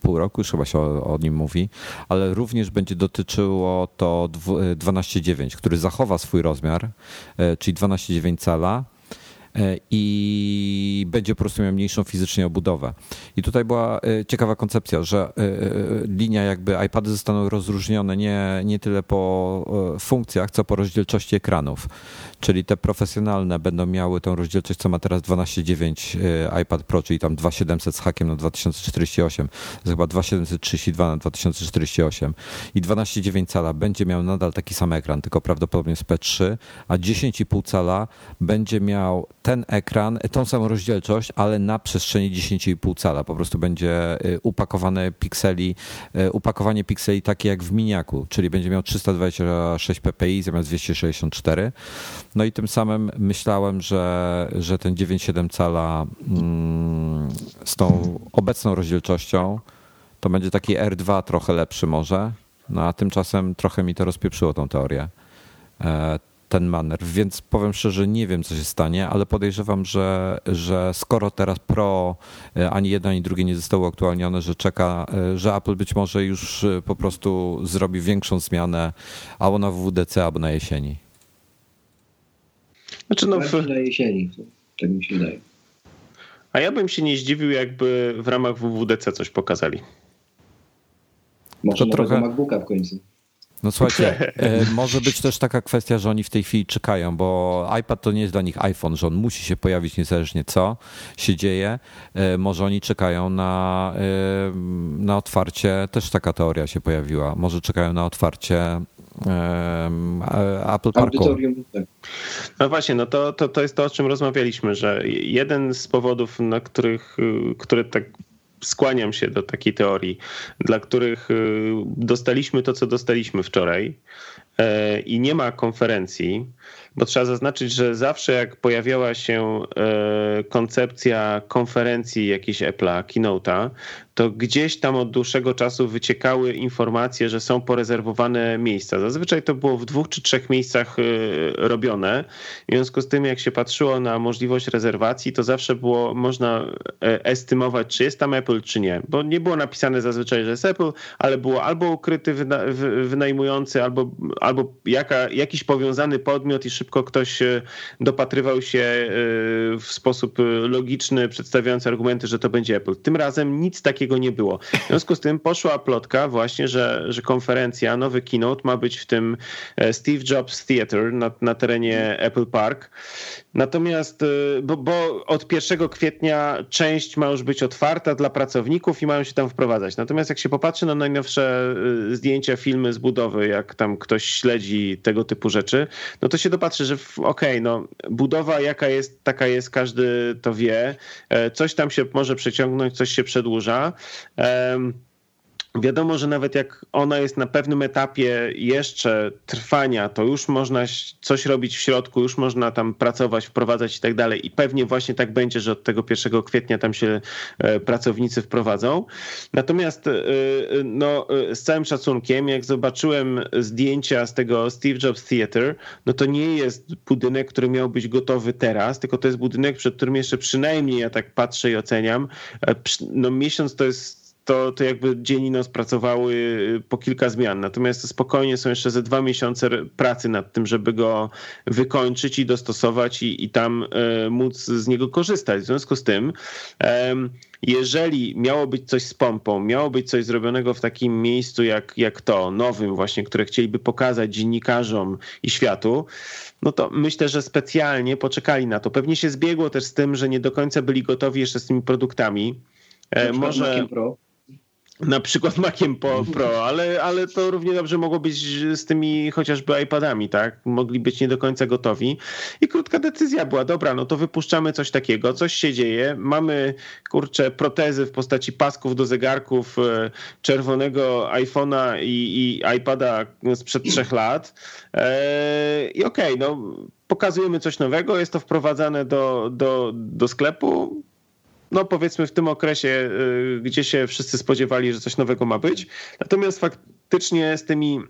[0.00, 1.68] pół roku, już chyba się o, o nim mówi,
[2.08, 4.28] ale również będzie dotyczyło to
[4.76, 6.90] 12 12,9, który zachowa swój rozmiar,
[7.36, 8.84] e, czyli 12,9 cala
[9.90, 12.94] i będzie po prostu miał mniejszą fizycznie obudowę.
[13.36, 15.32] I tutaj była e, ciekawa koncepcja, że
[16.08, 21.88] linia jakby iPady zostaną rozróżnione nie, nie tyle po funkcjach, co po rozdzielczości ekranów
[22.44, 26.20] czyli te profesjonalne będą miały tą rozdzielczość, co ma teraz 12.9
[26.56, 31.16] y, iPad Pro, czyli tam 2700 z hakiem na 2048, to jest chyba 2732 na
[31.16, 32.34] 2048
[32.74, 36.56] i 12.9 cala będzie miał nadal taki sam ekran, tylko prawdopodobnie z P3,
[36.88, 38.08] a 10,5 cala
[38.40, 43.24] będzie miał ten ekran, tą samą rozdzielczość, ale na przestrzeni 10,5 cala.
[43.24, 45.74] Po prostu będzie y, upakowane pikseli,
[46.16, 51.72] y, upakowanie pikseli takie jak w miniaku, czyli będzie miał 326 ppi zamiast 264.
[52.34, 57.28] No i tym samym myślałem, że, że ten 9,7 cala mm,
[57.64, 59.58] z tą obecną rozdzielczością
[60.20, 62.32] to będzie taki R2 trochę lepszy może,
[62.68, 65.08] no a tymczasem trochę mi to rozpieprzyło tą teorię,
[65.80, 66.18] e,
[66.54, 71.30] ten manner, więc powiem szczerze, nie wiem co się stanie, ale podejrzewam, że, że skoro
[71.30, 72.16] teraz Pro
[72.56, 76.24] e, ani jedno, ani drugie nie zostało aktualnione, że czeka, e, że Apple być może
[76.24, 78.92] już po prostu zrobi większą zmianę
[79.38, 80.96] albo na WWDC, albo na jesieni.
[83.06, 83.68] Znaczy no, w...
[83.68, 84.30] na jesieni,
[84.80, 85.38] tak mi się wydaje.
[86.52, 89.80] A ja bym się nie zdziwił, jakby w ramach WWDC coś pokazali.
[91.64, 92.98] Może to trochę MacBooka w końcu.
[93.62, 97.70] No słuchajcie, e, może być też taka kwestia, że oni w tej chwili czekają, bo
[97.80, 100.76] iPad to nie jest dla nich iPhone, że on musi się pojawić niezależnie co
[101.16, 101.78] się dzieje.
[102.14, 104.00] E, może oni czekają na, e,
[104.98, 108.80] na otwarcie, też taka teoria się pojawiła, może czekają na otwarcie
[110.74, 111.36] Apple Parku.
[111.72, 111.84] Tak.
[112.60, 116.40] No właśnie, no to, to, to jest to, o czym rozmawialiśmy, że jeden z powodów,
[116.40, 117.16] na których,
[117.58, 118.04] które tak
[118.66, 120.18] skłaniam się do takiej teorii,
[120.60, 123.94] dla których y, dostaliśmy to, co dostaliśmy wczoraj
[124.58, 126.46] e, i nie ma konferencji,
[126.96, 133.70] bo trzeba zaznaczyć, że zawsze jak pojawiała się e, koncepcja konferencji jakiejś Apple'a, Keynote'a,
[134.14, 139.00] to gdzieś tam od dłuższego czasu wyciekały informacje, że są porezerwowane miejsca.
[139.00, 141.02] Zazwyczaj to było w dwóch czy trzech miejscach e,
[141.56, 142.24] robione.
[142.68, 146.66] W związku z tym, jak się patrzyło na możliwość rezerwacji, to zawsze było można
[147.02, 149.02] e, estymować, czy jest tam Apple, czy nie.
[149.08, 152.34] Bo nie było napisane zazwyczaj, że jest Apple, ale było albo ukryty
[153.04, 157.62] wynajmujący, albo, albo jaka, jakiś powiązany podmiot i szybko ktoś e,
[158.00, 159.08] dopatrywał się e,
[159.78, 162.96] w sposób logiczny, przedstawiając argumenty, że to będzie Apple.
[162.96, 164.58] Tym razem nic takiego nie było.
[164.58, 169.06] W związku z tym poszła plotka właśnie, że, że konferencja, nowy keynote ma być w
[169.06, 169.36] tym
[169.76, 172.90] e, Steve Jobs Theater na, na terenie Apple Park.
[173.54, 174.24] Natomiast,
[174.62, 179.32] bo, bo od 1 kwietnia część ma już być otwarta dla pracowników i mają się
[179.32, 179.96] tam wprowadzać.
[179.96, 181.74] Natomiast jak się popatrzy na najnowsze
[182.12, 185.86] zdjęcia, filmy z budowy, jak tam ktoś śledzi tego typu rzeczy,
[186.22, 190.54] no to się dopatrzy że okej, okay, no budowa jaka jest, taka jest, każdy to
[190.54, 190.94] wie.
[191.28, 193.92] E, coś tam się może przeciągnąć, coś się przedłuża.
[194.38, 195.03] Um,
[195.80, 200.84] Wiadomo, że nawet jak ona jest na pewnym etapie jeszcze trwania, to już można
[201.20, 204.46] coś robić w środku, już można tam pracować, wprowadzać i tak dalej.
[204.46, 207.20] I pewnie właśnie tak będzie, że od tego 1 kwietnia tam się
[207.58, 209.04] e, pracownicy wprowadzą.
[209.52, 210.12] Natomiast e,
[210.84, 216.56] no, z całym szacunkiem, jak zobaczyłem zdjęcia z tego Steve Jobs Theater, no to nie
[216.56, 220.98] jest budynek, który miał być gotowy teraz, tylko to jest budynek, przed którym jeszcze przynajmniej
[220.98, 222.28] ja tak patrzę i oceniam.
[222.66, 222.74] E,
[223.10, 227.60] no miesiąc to jest to, to jakby dzień i noc pracowały y, po kilka zmian.
[227.60, 231.30] Natomiast spokojnie są jeszcze ze dwa miesiące pracy nad tym, żeby go
[231.66, 235.62] wykończyć i dostosować i, i tam e, móc z niego korzystać.
[235.62, 236.32] W związku z tym,
[237.62, 242.20] jeżeli miało być coś z pompą, miało być coś zrobionego w takim miejscu jak, jak
[242.20, 246.06] to, nowym właśnie, które chcieliby pokazać dziennikarzom i światu,
[246.62, 248.90] no to myślę, że specjalnie poczekali na to.
[248.90, 251.82] Pewnie się zbiegło też z tym, że nie do końca byli gotowi jeszcze z tymi
[251.82, 252.60] produktami.
[253.10, 253.86] E, może
[255.06, 255.96] na przykład Maciem
[256.32, 258.36] Pro, ale, ale to równie dobrze mogło być
[258.78, 260.60] z tymi chociażby iPadami, tak?
[260.64, 262.18] Mogli być nie do końca gotowi.
[262.60, 266.74] I krótka decyzja była, dobra, no to wypuszczamy coś takiego, coś się dzieje, mamy,
[267.10, 270.10] kurczę, protezy w postaci pasków do zegarków, e,
[270.42, 274.54] czerwonego iPhone'a i, i iPada sprzed trzech lat.
[274.94, 276.74] E, I okej, okay, no
[277.08, 281.02] pokazujemy coś nowego, jest to wprowadzane do, do, do sklepu,
[281.70, 285.86] no powiedzmy w tym okresie, y, gdzie się wszyscy spodziewali, że coś nowego ma być.
[286.20, 288.00] Natomiast faktycznie z tymi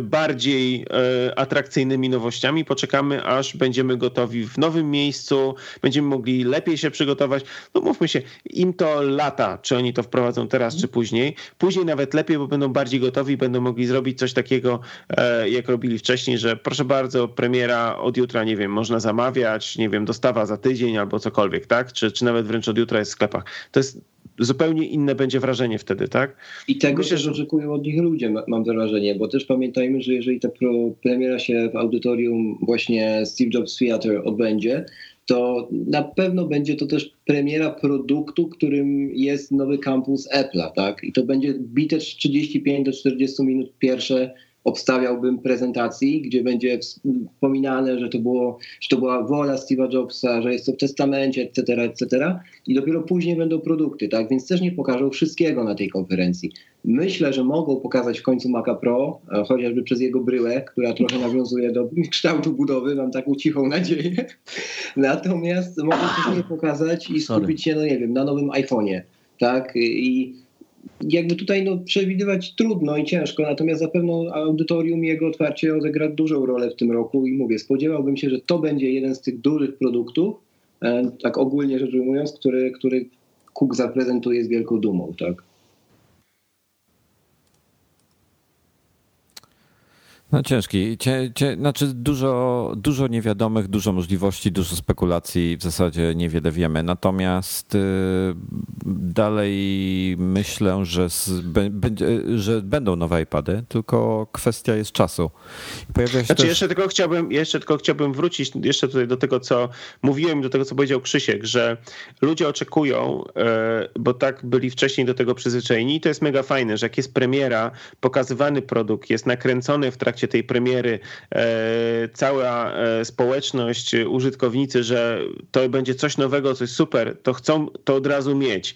[0.00, 0.84] bardziej
[1.28, 2.64] e, atrakcyjnymi nowościami.
[2.64, 7.44] Poczekamy, aż będziemy gotowi w nowym miejscu, będziemy mogli lepiej się przygotować.
[7.74, 11.36] No mówmy się, im to lata, czy oni to wprowadzą teraz, czy później.
[11.58, 15.98] Później nawet lepiej, bo będą bardziej gotowi, będą mogli zrobić coś takiego, e, jak robili
[15.98, 20.56] wcześniej, że proszę bardzo, premiera od jutra, nie wiem, można zamawiać, nie wiem, dostawa za
[20.56, 21.92] tydzień albo cokolwiek, tak?
[21.92, 23.44] Czy, czy nawet wręcz od jutra jest w sklepach.
[23.72, 24.00] To jest
[24.38, 26.36] zupełnie inne będzie wrażenie wtedy, tak?
[26.68, 30.40] I tego Myślę, też oczekują od nich ludzie, mam wrażenie, bo też pamiętajmy, że jeżeli
[30.40, 30.48] ta
[31.02, 34.84] premiera się w audytorium właśnie Steve Jobs Theater odbędzie,
[35.26, 41.04] to na pewno będzie to też premiera produktu, którym jest nowy kampus Apple'a, tak?
[41.04, 44.34] I to będzie bite 35 do 40 minut pierwsze
[44.68, 50.52] obstawiałbym prezentacji, gdzie będzie wspominane, że to, było, że to była wola Steve'a Jobsa, że
[50.52, 52.38] jest to w testamencie, etc., etc.
[52.66, 54.28] I dopiero później będą produkty, tak?
[54.28, 56.52] Więc też nie pokażą wszystkiego na tej konferencji.
[56.84, 61.72] Myślę, że mogą pokazać w końcu Maca Pro, chociażby przez jego bryłę, która trochę nawiązuje
[61.72, 64.26] do kształtu budowy, mam taką cichą nadzieję.
[64.96, 69.00] Natomiast mogą też nie pokazać i skupić się, no nie wiem, na nowym iPhone'ie,
[69.38, 69.72] tak?
[69.76, 70.34] I
[71.00, 76.46] jakby tutaj no, przewidywać trudno i ciężko, natomiast zapewne audytorium i jego otwarcie odegra dużą
[76.46, 79.78] rolę w tym roku i mówię, spodziewałbym się, że to będzie jeden z tych dużych
[79.78, 80.36] produktów,
[80.82, 83.06] e, tak ogólnie rzecz ujmując, który, który
[83.54, 85.47] Cook zaprezentuje z wielką dumą, tak?
[90.32, 90.98] No ciężki.
[90.98, 95.56] Cie, cie, znaczy dużo, dużo niewiadomych, dużo możliwości, dużo spekulacji.
[95.56, 96.82] W zasadzie niewiele wiemy.
[96.82, 97.78] Natomiast y,
[98.86, 101.30] dalej myślę, że, z,
[102.34, 105.30] że będą nowe iPady, tylko kwestia jest czasu.
[105.94, 106.48] Pojawia znaczy też...
[106.48, 109.68] jeszcze, tylko chciałbym, jeszcze tylko chciałbym wrócić jeszcze tutaj do tego, co
[110.02, 111.76] mówiłem, do tego, co powiedział Krzysiek, że
[112.22, 116.76] ludzie oczekują, e, bo tak byli wcześniej do tego przyzwyczajeni i to jest mega fajne,
[116.76, 117.70] że jak jest premiera,
[118.00, 120.98] pokazywany produkt, jest nakręcony w trakcie trakcie tej premiery
[121.34, 127.94] e, cała e, społeczność, użytkownicy, że to będzie coś nowego, coś super, to chcą to
[127.94, 128.74] od razu mieć.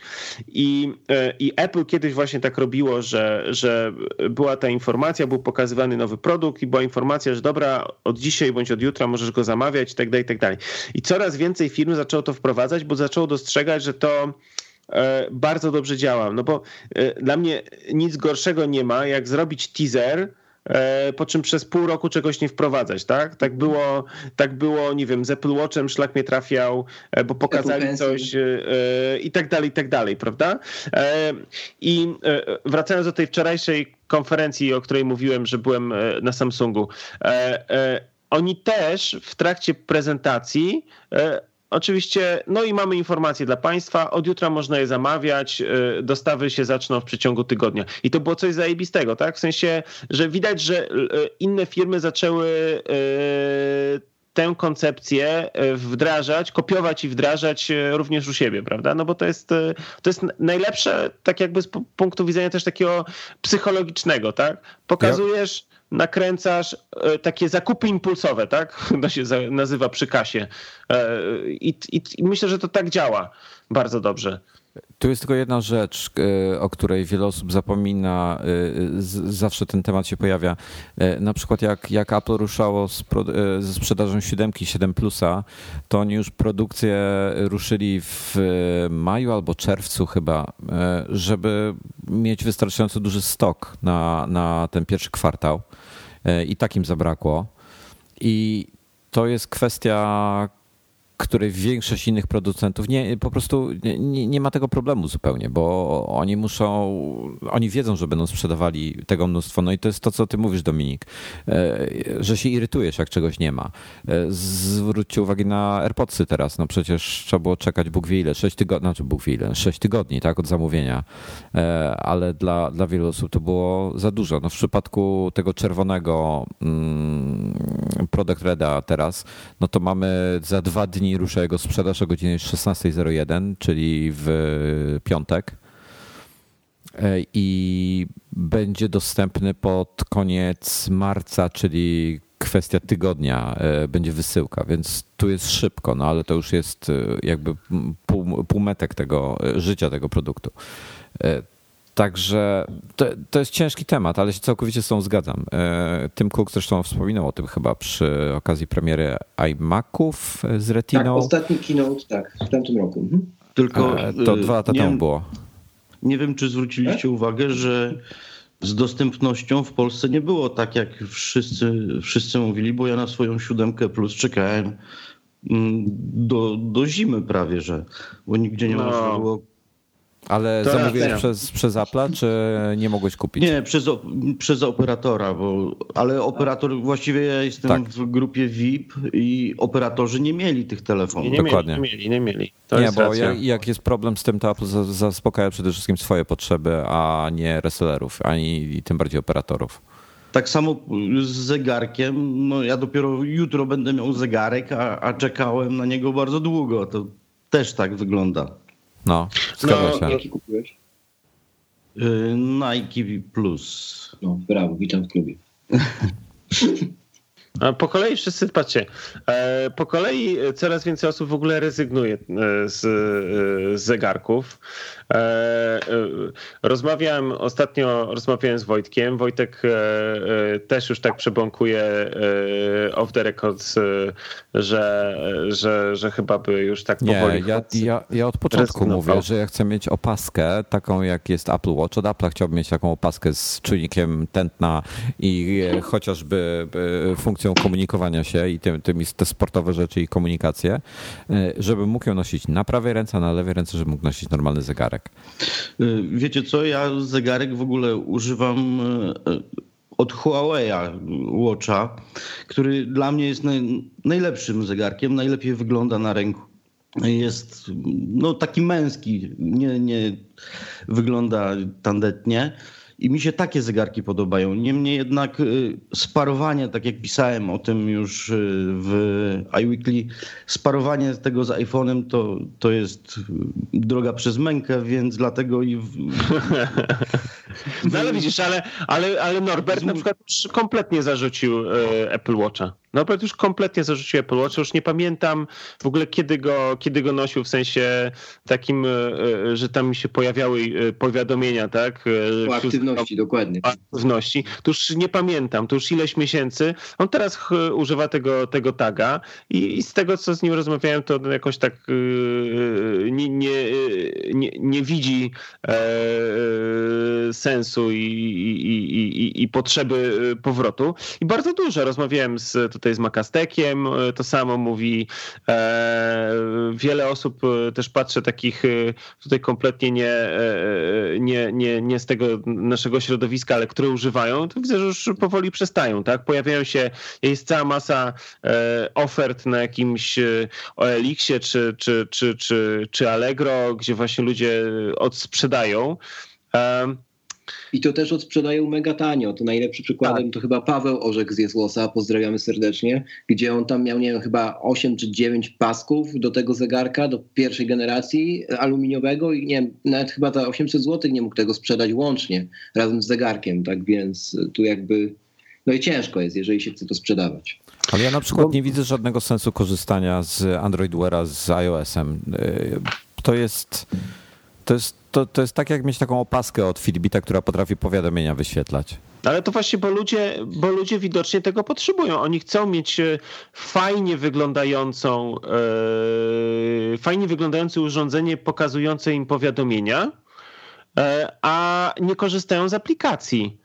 [0.48, 3.92] I, e, i Apple kiedyś właśnie tak robiło, że, że
[4.30, 8.70] była ta informacja, był pokazywany nowy produkt i była informacja, że dobra, od dzisiaj bądź
[8.70, 10.60] od jutra możesz go zamawiać i tak dalej, i tak.
[10.94, 14.34] I coraz więcej firm zaczęło to wprowadzać, bo zaczęło dostrzegać, że to
[15.30, 16.32] bardzo dobrze działa.
[16.32, 16.62] No bo
[17.20, 17.62] dla mnie
[17.92, 20.41] nic gorszego nie ma, jak zrobić teaser, E,
[21.16, 23.36] po czym przez pół roku czegoś nie wprowadzać, tak?
[23.36, 24.04] Tak było,
[24.36, 29.18] tak było nie wiem, z Apple Watchem szlak mnie trafiał, e, bo pokazali coś e,
[29.18, 30.58] i tak dalej, i tak dalej, prawda?
[31.80, 32.14] I
[32.64, 36.88] wracając do tej wczorajszej konferencji, o której mówiłem, że byłem na Samsungu,
[38.30, 40.86] oni też w trakcie prezentacji
[41.72, 44.10] Oczywiście, no i mamy informacje dla Państwa.
[44.10, 45.60] Od jutra można je zamawiać.
[45.98, 47.84] Y, dostawy się zaczną w przeciągu tygodnia.
[48.02, 49.36] I to było coś zajebistego, tak?
[49.36, 50.90] W sensie, że widać, że y,
[51.40, 54.00] inne firmy zaczęły y,
[54.32, 58.94] tę koncepcję wdrażać, kopiować i wdrażać również u siebie, prawda?
[58.94, 59.48] No bo to jest,
[60.02, 63.04] to jest najlepsze, tak jakby z punktu widzenia też takiego
[63.42, 64.56] psychologicznego, tak?
[64.86, 68.76] Pokazujesz nakręcasz e, takie zakupy impulsowe, tak?
[69.02, 70.46] To się nazywa przy kasie.
[70.88, 73.30] E, I, i, I, myślę, że to tak działa
[73.70, 74.40] bardzo dobrze.
[74.98, 76.10] Tu jest tylko jedna rzecz,
[76.54, 78.42] e, o której wiele osób zapomina,
[79.24, 80.56] zawsze ten temat się pojawia.
[81.20, 83.04] Na przykład jak, jak Apple ruszało z,
[83.58, 85.44] ze sprzedażą 7, 7 Plusa,
[85.88, 86.96] to oni już produkcję
[87.34, 88.36] ruszyli w
[88.90, 90.52] maju albo czerwcu chyba,
[91.08, 91.74] żeby
[92.10, 95.62] mieć wystarczająco duży stok na, na ten pierwszy kwartał.
[96.24, 97.46] E, i takim zabrakło.
[98.20, 98.66] I
[99.10, 100.48] to jest kwestia,
[101.16, 106.36] której większość innych producentów nie, po prostu nie, nie, ma tego problemu zupełnie, bo oni
[106.36, 106.98] muszą,
[107.50, 109.62] oni wiedzą, że będą sprzedawali tego mnóstwo.
[109.62, 111.06] No i to jest to, co ty mówisz, Dominik,
[111.48, 111.88] e,
[112.20, 113.70] że się irytujesz, jak czegoś nie ma.
[114.08, 116.58] E, zwróćcie uwagę na AirPodsy teraz.
[116.58, 119.78] No przecież trzeba było czekać Bóg wie ile, 6 tygodni, znaczy Bóg wie ile, 6
[119.78, 121.04] tygodni, tak, od zamówienia.
[121.54, 124.40] E, ale dla, dla wielu osób to było za dużo.
[124.40, 127.54] No w przypadku tego czerwonego mm,
[128.12, 129.24] Product Reda teraz,
[129.60, 135.56] no to mamy za dwa dni rusza jego sprzedaż o godzinie 16.01, czyli w piątek.
[136.98, 145.30] E, I będzie dostępny pod koniec marca, czyli kwestia tygodnia e, będzie wysyłka, więc tu
[145.30, 146.92] jest szybko, no ale to już jest e,
[147.22, 147.54] jakby
[148.06, 150.50] pół, półmetek tego życia tego produktu.
[151.94, 152.64] Także
[152.96, 155.44] to, to, jest ciężki temat, ale się całkowicie z tą zgadzam.
[155.52, 159.16] E, Tym Cook zresztą wspominał o tym chyba przy okazji premiery
[159.50, 161.02] iMaców z Retiną.
[161.02, 163.00] Tak, ostatni keynote, tak, w tamtym roku.
[163.00, 163.26] Mhm.
[163.54, 165.22] Tylko e, to dwa lata temu było.
[166.02, 167.10] Nie wiem, czy zwróciliście tak?
[167.10, 167.94] uwagę, że
[168.60, 173.38] z dostępnością w Polsce nie było tak, jak wszyscy, wszyscy mówili, bo ja na swoją
[173.38, 174.76] siódemkę plus czekałem
[175.50, 175.84] mm,
[176.26, 177.84] do, do zimy prawie, że,
[178.26, 178.84] bo nigdzie nie no.
[178.84, 179.51] można było
[180.32, 182.28] ale to zamówiłeś przez, przez Apple'a, czy
[182.76, 183.42] nie mogłeś kupić?
[183.42, 183.84] Nie, przez,
[184.38, 187.92] przez operatora, bo, ale operator, właściwie ja jestem tak.
[187.92, 191.32] w grupie VIP i operatorzy nie mieli tych telefonów.
[191.32, 191.78] Nie, nie Dokładnie.
[191.78, 192.52] Mieli, nie mieli, nie mieli.
[192.68, 196.24] To nie, bo jak, jak, jest problem z tym, to Apple zaspokaja przede wszystkim swoje
[196.24, 199.82] potrzeby, a nie resellerów, ani tym bardziej operatorów.
[200.32, 200.76] Tak samo
[201.22, 206.40] z zegarkiem, no ja dopiero jutro będę miał zegarek, a, a czekałem na niego bardzo
[206.40, 206.86] długo.
[206.86, 207.06] To
[207.50, 208.61] też tak wygląda.
[209.06, 209.28] No,
[209.58, 210.12] zgadza no, się.
[210.12, 210.76] Jaki kupiłeś?
[211.96, 214.16] Y, Nike Plus.
[214.22, 215.34] No, brawo, witam w klubie.
[217.78, 218.86] Po kolei wszyscy, patrzcie,
[219.26, 222.18] e, po kolei coraz więcej osób w ogóle rezygnuje e,
[222.68, 224.58] z, e, z zegarków.
[226.62, 229.18] Rozmawiałem ostatnio, rozmawiałem z Wojtkiem.
[229.18, 229.62] Wojtek
[230.68, 232.10] też już tak przebąkuje
[232.94, 233.74] off the record,
[234.54, 235.16] że,
[235.48, 237.42] że, że chyba by już tak powoli...
[237.42, 241.48] Nie, ja, ja, ja od początku mówię, że ja chcę mieć opaskę taką jak jest
[241.48, 241.98] Apple Watch.
[241.98, 244.82] Od Apple'a chciałbym mieć taką opaskę z czujnikiem tętna
[245.18, 246.68] i chociażby
[247.16, 250.80] funkcją komunikowania się i tym, tymi te sportowe rzeczy i komunikację,
[251.30, 254.30] e, żeby mógł ją nosić na prawej ręce, a na lewej ręce, żeby mógł nosić
[254.30, 255.01] normalny zegarek.
[255.80, 259.40] E, wiecie co, ja zegarek w ogóle używam e,
[259.98, 260.98] od Huawei'a
[261.32, 261.96] Watcha,
[262.46, 266.40] który dla mnie jest naj, najlepszym zegarkiem, najlepiej wygląda na ręku.
[267.02, 267.70] Jest
[268.08, 270.16] no, taki męski, nie, nie
[270.88, 272.56] wygląda tandetnie.
[273.02, 274.54] I mi się takie zegarki podobają.
[274.54, 278.34] Niemniej jednak y, sparowanie, tak jak pisałem o tym już y,
[278.78, 280.04] w iWeekly,
[280.46, 283.20] sparowanie tego z iPhone'em to, to jest
[283.72, 285.76] droga przez mękę, więc dlatego i...
[285.76, 285.96] W...
[287.92, 292.81] no ale widzisz, ale, ale, ale Norbert na przykład już kompletnie zarzucił y, Apple Watcha.
[292.94, 294.60] Norbert już kompletnie zarzucił Apple Watcha.
[294.60, 295.46] Już nie pamiętam
[295.82, 298.10] w ogóle kiedy go, kiedy go nosił, w sensie
[298.46, 298.86] takim,
[299.54, 300.60] że tam mi się pojawiały
[300.98, 302.04] powiadomienia, tak?
[302.48, 303.60] O aktywności, dokładnie.
[303.62, 304.44] O aktywności.
[304.62, 306.74] To już nie pamiętam, to już ileś miesięcy.
[306.98, 307.38] On teraz
[307.74, 309.20] używa tego, tego taga
[309.50, 311.72] i, i z tego, co z nim rozmawiałem, to jakoś tak
[313.10, 313.52] nie, nie,
[314.34, 315.30] nie, nie widzi
[317.32, 320.12] sensu i, i, i, i potrzeby
[320.42, 320.94] powrotu.
[321.20, 325.08] I bardzo dużo rozmawiałem z tutaj z Makastekiem, to samo mówi.
[326.72, 327.40] Wiele osób
[327.74, 328.62] też patrzę takich
[329.22, 330.14] tutaj kompletnie nie,
[331.20, 335.50] nie, nie, nie z tego naszego środowiska, ale które używają, to widzę, że już powoli
[335.50, 336.24] przestają, tak?
[336.24, 336.90] Pojawiają się,
[337.22, 338.12] jest cała masa
[338.94, 340.18] ofert na jakimś
[340.76, 344.64] OLX-ie czy, czy, czy, czy, czy Allegro, gdzie właśnie ludzie
[344.96, 345.96] odsprzedają.
[347.72, 349.32] I to też odsprzedają mega tanio.
[349.32, 350.32] To najlepszy przykładem tak.
[350.32, 354.58] to chyba Paweł Orzek z Jesłosa, pozdrawiamy serdecznie, gdzie on tam miał, nie wiem, chyba
[354.62, 360.10] 8 czy 9 pasków do tego zegarka, do pierwszej generacji aluminiowego i nie wiem, nawet
[360.10, 364.62] chyba za 800 zł nie mógł tego sprzedać łącznie razem z zegarkiem, tak więc tu
[364.62, 365.14] jakby,
[365.66, 367.60] no i ciężko jest, jeżeli się chce to sprzedawać.
[367.92, 368.52] Ale ja na przykład Bo...
[368.52, 372.20] nie widzę żadnego sensu korzystania z Android Weara z iOS-em.
[373.22, 373.86] To jest,
[374.64, 378.34] to jest to, to jest tak jak mieć taką opaskę od Fitbita, która potrafi powiadomienia
[378.34, 378.96] wyświetlać.
[379.24, 382.20] Ale to właśnie, bo ludzie, bo ludzie widocznie tego potrzebują.
[382.20, 383.18] Oni chcą mieć e,
[383.52, 385.36] fajnie wyglądającą,
[386.94, 390.12] e, fajnie wyglądające urządzenie pokazujące im powiadomienia,
[390.98, 393.62] e, a nie korzystają z aplikacji.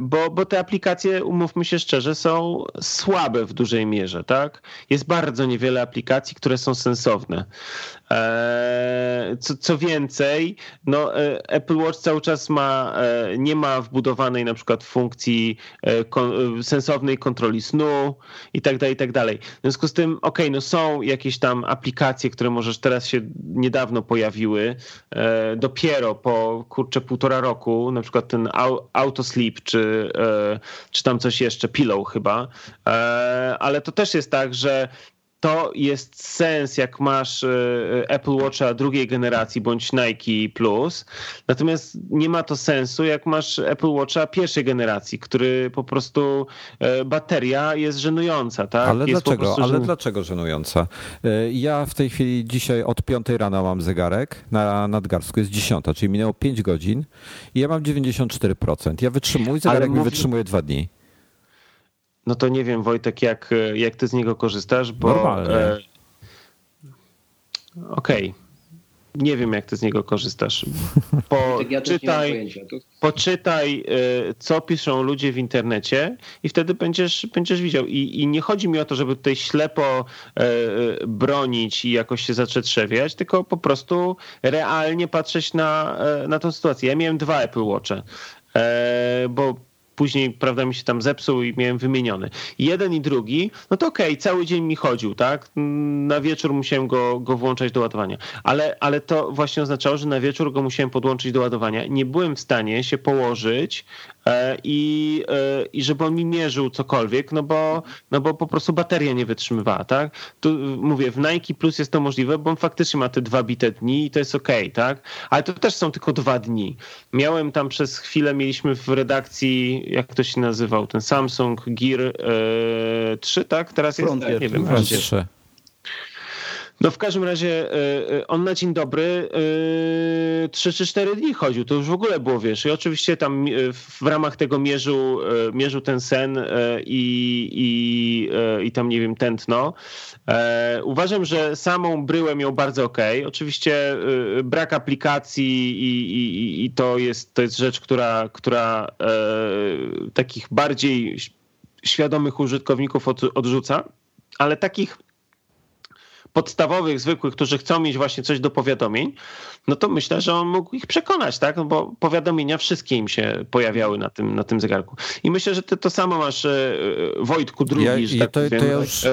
[0.00, 4.62] Bo, bo te aplikacje, umówmy się szczerze, są słabe w dużej mierze, tak?
[4.90, 7.44] Jest bardzo niewiele aplikacji, które są sensowne.
[8.12, 10.56] E, co, co więcej,
[10.86, 12.96] no, e, Apple Watch cały czas ma,
[13.38, 15.56] nie ma wbudowanej na przykład funkcji
[16.62, 18.14] sensownej kontroli snu
[18.54, 19.38] i tak dalej, i tak dalej.
[19.38, 24.02] W związku z tym, okay, no są jakieś tam aplikacje, które możesz teraz się niedawno
[24.02, 24.76] pojawiły,
[25.56, 28.48] dopiero po kurczę półtora roku, na przykład ten
[28.92, 30.60] Autosleep Sleep, czy, e,
[30.90, 32.48] czy tam coś jeszcze, Pillow chyba,
[32.86, 34.88] e, ale to też jest tak, że
[35.42, 37.48] to jest sens, jak masz e,
[38.08, 41.04] Apple Watcha drugiej generacji bądź Nike Plus.
[41.48, 46.46] Natomiast nie ma to sensu, jak masz Apple Watcha pierwszej generacji, który po prostu
[46.78, 48.66] e, bateria jest żenująca.
[48.66, 48.88] Tak?
[48.88, 49.56] Ale jest dlaczego?
[49.62, 50.86] Ale dlaczego żenująca?
[51.24, 55.84] E, ja w tej chwili dzisiaj od 5 rana mam zegarek na nadgarstku, jest 10,
[55.94, 57.04] czyli minęło 5 godzin
[57.54, 59.02] i ja mam 94%.
[59.02, 61.01] Ja wytrzymuję, zegarek mi wytrzymuje 2 dni.
[62.26, 65.08] No to nie wiem, Wojtek, jak, jak ty z niego korzystasz, bo.
[65.08, 65.54] Normalnie.
[65.54, 65.78] E,
[67.90, 68.28] Okej.
[68.28, 68.42] Okay.
[69.14, 70.66] Nie wiem, jak ty z niego korzystasz.
[71.28, 72.54] Poczytaj,
[73.00, 77.86] poczytaj, e, co piszą ludzie w internecie i wtedy będziesz, będziesz widział.
[77.86, 80.04] I, I nie chodzi mi o to, żeby tutaj ślepo
[80.34, 80.44] e,
[81.06, 85.98] bronić i jakoś się zatrzetrzewiać, tylko po prostu realnie patrzeć na,
[86.28, 86.88] na tę sytuację.
[86.88, 88.02] Ja miałem dwa Apple Watche,
[89.30, 92.30] bo później, prawda, mi się tam zepsuł i miałem wymieniony.
[92.58, 95.50] jeden i drugi, no to okej, okay, cały dzień mi chodził, tak?
[96.06, 98.16] Na wieczór musiałem go, go włączać do ładowania.
[98.44, 101.86] Ale, ale to właśnie oznaczało, że na wieczór go musiałem podłączyć do ładowania.
[101.86, 103.84] Nie byłem w stanie się położyć
[104.64, 109.12] i, e, i żeby on mi mierzył cokolwiek, no bo, no bo po prostu bateria
[109.12, 110.34] nie wytrzymywała, tak?
[110.40, 113.70] Tu mówię, w Nike Plus jest to możliwe, bo on faktycznie ma te dwa bite
[113.70, 115.02] dni i to jest okej, okay, tak?
[115.30, 116.76] Ale to też są tylko dwa dni.
[117.12, 122.12] Miałem tam przez chwilę, mieliśmy w redakcji jak to się nazywał, ten Samsung Gear e,
[123.16, 123.72] 3, tak?
[123.72, 125.26] Teraz jest, Frontier, nie wiem, Frontier 3.
[126.82, 129.28] No w każdym razie e, on na dzień dobry
[130.52, 133.46] 3 e, czy 4 dni chodził, to już w ogóle było, wiesz, i oczywiście tam
[133.46, 135.18] e, w ramach tego mierzył,
[135.52, 136.38] mierzył ten sen
[136.86, 139.74] i, i, i tam, nie wiem, tętno.
[140.84, 142.98] Uważam, że samą bryłę miał bardzo ok.
[143.26, 143.96] Oczywiście
[144.44, 148.86] brak aplikacji i, i, i to, jest, to jest rzecz, która, która
[150.14, 151.16] takich bardziej
[151.84, 153.88] świadomych użytkowników od, odrzuca,
[154.38, 154.98] ale takich
[156.32, 159.14] podstawowych, zwykłych, którzy chcą mieć właśnie coś do powiadomień,
[159.68, 161.56] no to myślę, że on mógł ich przekonać, tak?
[161.56, 164.96] No bo powiadomienia wszystkie im się pojawiały na tym, na tym zegarku.
[165.22, 166.76] I myślę, że ty to samo masz, e,
[167.20, 169.04] Wojtku, drugi, ja, że tak to, powiem, to ja już...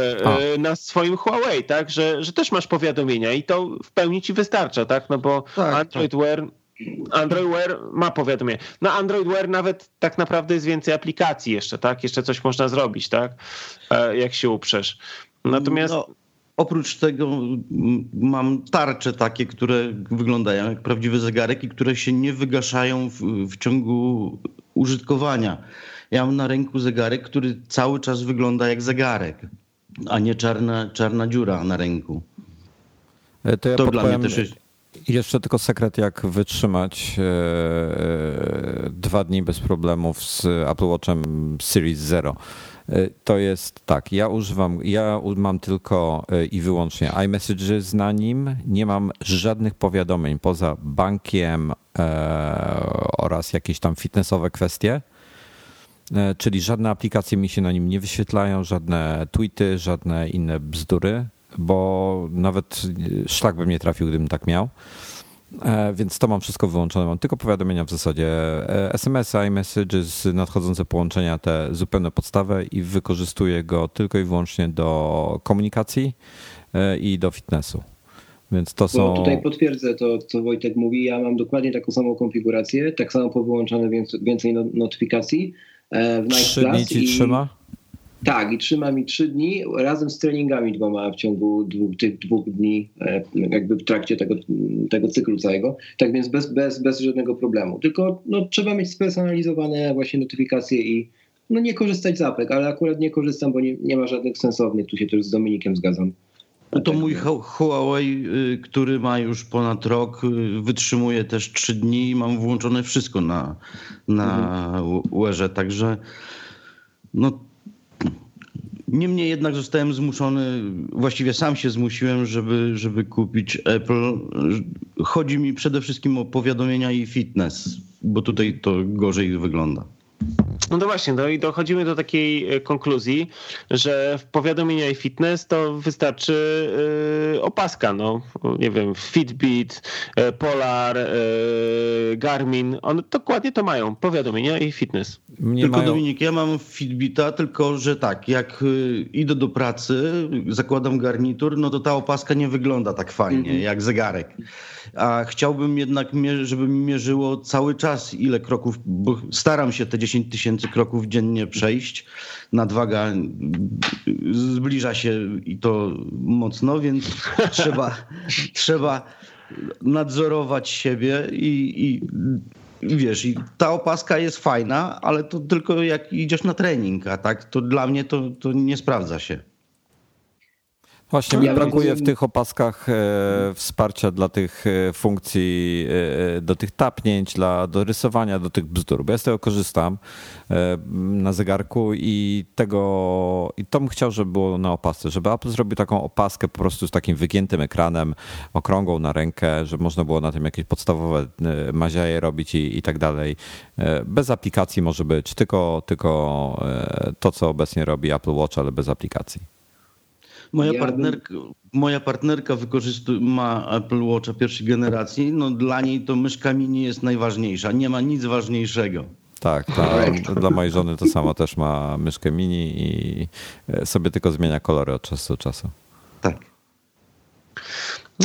[0.57, 1.89] na swoim Huawei, tak?
[1.89, 5.09] Że, że też masz powiadomienia i to w pełni ci wystarcza, tak?
[5.09, 6.20] No bo tak, Android tak.
[6.20, 6.47] Wear
[7.11, 8.59] Android Wear ma powiadomienie.
[8.82, 12.03] Na Android Wear nawet tak naprawdę jest więcej aplikacji jeszcze, tak?
[12.03, 13.32] Jeszcze coś można zrobić, tak?
[13.89, 14.97] E, jak się uprzesz.
[15.45, 15.93] Natomiast...
[15.93, 16.07] No,
[16.60, 17.41] oprócz tego
[18.14, 23.57] mam tarcze takie, które wyglądają jak prawdziwy zegarek i które się nie wygaszają w, w
[23.57, 24.38] ciągu
[24.74, 25.57] użytkowania.
[26.12, 29.47] Ja mam na ręku zegarek, który cały czas wygląda jak zegarek,
[30.10, 32.22] a nie czarna, czarna dziura na ręku.
[33.43, 34.53] E, to, ja to dla mnie też jest
[35.07, 41.99] jeszcze tylko sekret, jak wytrzymać e, e, dwa dni bez problemów z Apple Watchem Series
[41.99, 42.36] Zero.
[42.89, 48.85] E, to jest tak, ja używam, ja mam tylko i wyłącznie iMessages na nim, nie
[48.85, 51.73] mam żadnych powiadomień poza bankiem
[53.17, 55.01] oraz jakieś tam fitnessowe kwestie,
[56.37, 61.25] czyli żadne aplikacje mi się na nim nie wyświetlają, żadne tweety, żadne inne bzdury
[61.57, 62.81] bo nawet
[63.27, 64.69] szlak bym nie trafił, gdybym tak miał.
[65.61, 67.05] E, więc to mam wszystko wyłączone.
[67.05, 68.27] Mam tylko powiadomienia w zasadzie
[68.93, 76.13] SMS, iMessages, nadchodzące połączenia, te zupełne podstawę i wykorzystuję go tylko i wyłącznie do komunikacji
[76.73, 77.83] e, i do fitnessu.
[78.51, 79.07] Więc to są.
[79.07, 81.03] Bo tutaj potwierdzę to, co Wojtek mówi.
[81.03, 83.89] Ja mam dokładnie taką samą konfigurację, tak samo powyłączane
[84.21, 85.53] więcej notyfikacji
[85.91, 87.07] e, w Trzy dni ci i...
[87.07, 87.49] trzyma?
[88.24, 92.49] Tak, i trzyma mi trzy dni razem z treningami dwoma w ciągu dwóch, tych dwóch
[92.49, 94.36] dni, e, jakby w trakcie tego,
[94.89, 95.78] tego cyklu całego.
[95.97, 97.80] Tak więc bez, bez, bez żadnego problemu.
[97.80, 101.09] Tylko no, trzeba mieć spersonalizowane właśnie notyfikacje i
[101.49, 104.88] no, nie korzystać z apek, ale akurat nie korzystam, bo nie, nie ma żadnych sensownych.
[104.88, 106.11] Tu się też z Dominikiem zgadzam.
[106.74, 112.09] No to mój Huawei, y, który ma już ponad rok, y, wytrzymuje też trzy dni
[112.09, 113.55] i mam włączone wszystko na,
[114.07, 114.38] na
[114.78, 115.01] mhm.
[115.11, 115.97] Wearze, także
[117.13, 117.48] no
[118.91, 120.61] Niemniej jednak zostałem zmuszony,
[120.91, 124.13] właściwie sam się zmusiłem, żeby, żeby kupić Apple.
[125.03, 129.85] Chodzi mi przede wszystkim o powiadomienia i fitness, bo tutaj to gorzej wygląda.
[130.72, 133.30] No to właśnie, no i dochodzimy do takiej e, konkluzji,
[133.72, 136.70] że w powiadomienia i fitness to wystarczy
[137.34, 138.22] yy, opaska, no
[138.59, 139.82] nie wiem, Fitbit,
[140.15, 145.22] e, Polar, yy, Garmin, one dokładnie to mają, powiadomienia i fitness.
[145.39, 145.89] Mnie tylko mają...
[145.89, 148.63] Dominik, ja mam Fitbita, tylko że tak, jak
[149.13, 153.63] idę do pracy, zakładam garnitur, no to ta opaska nie wygląda tak fajnie, mm -hmm.
[153.63, 154.36] jak zegarek
[154.95, 156.07] a chciałbym jednak,
[156.43, 161.47] żeby mi mierzyło cały czas ile kroków, bo staram się te 10 tysięcy kroków dziennie
[161.47, 162.05] przejść.
[162.53, 163.13] Nadwaga
[164.31, 167.05] zbliża się i to mocno, więc
[167.51, 167.95] trzeba,
[168.53, 169.05] trzeba
[169.81, 172.01] nadzorować siebie i, i
[172.81, 177.43] wiesz, i ta opaska jest fajna, ale to tylko jak idziesz na trening, a tak
[177.43, 179.48] to dla mnie to, to nie sprawdza się.
[181.12, 182.93] Właśnie mi brakuje w tych opaskach e,
[183.53, 185.88] wsparcia dla tych e, funkcji,
[186.38, 189.97] e, do tych tapnięć, dla, do rysowania, do tych bzdur, bo ja z tego korzystam
[190.89, 195.76] na zegarku i tego, i to bym chciał, żeby było na opasce, żeby Apple zrobił
[195.76, 198.16] taką opaskę po prostu z takim wygiętym ekranem,
[198.53, 201.28] okrągłą na rękę, żeby można było na tym jakieś podstawowe
[201.74, 203.36] maziaje robić i, i tak dalej.
[204.05, 206.64] Bez aplikacji może być, tylko, tylko
[207.20, 209.59] to, co obecnie robi Apple Watch, ale bez aplikacji.
[210.51, 211.53] Moja, ja partnerka, bym...
[211.73, 215.33] moja partnerka wykorzystuje, ma Apple Watcha pierwszej generacji.
[215.33, 217.71] No, dla niej to myszka mini jest najważniejsza.
[217.71, 219.05] Nie ma nic ważniejszego.
[219.39, 223.27] Tak, ta, dla mojej żony to samo też ma myszkę mini i
[223.85, 225.69] sobie tylko zmienia kolory od czasu do czasu.
[226.21, 226.37] Tak.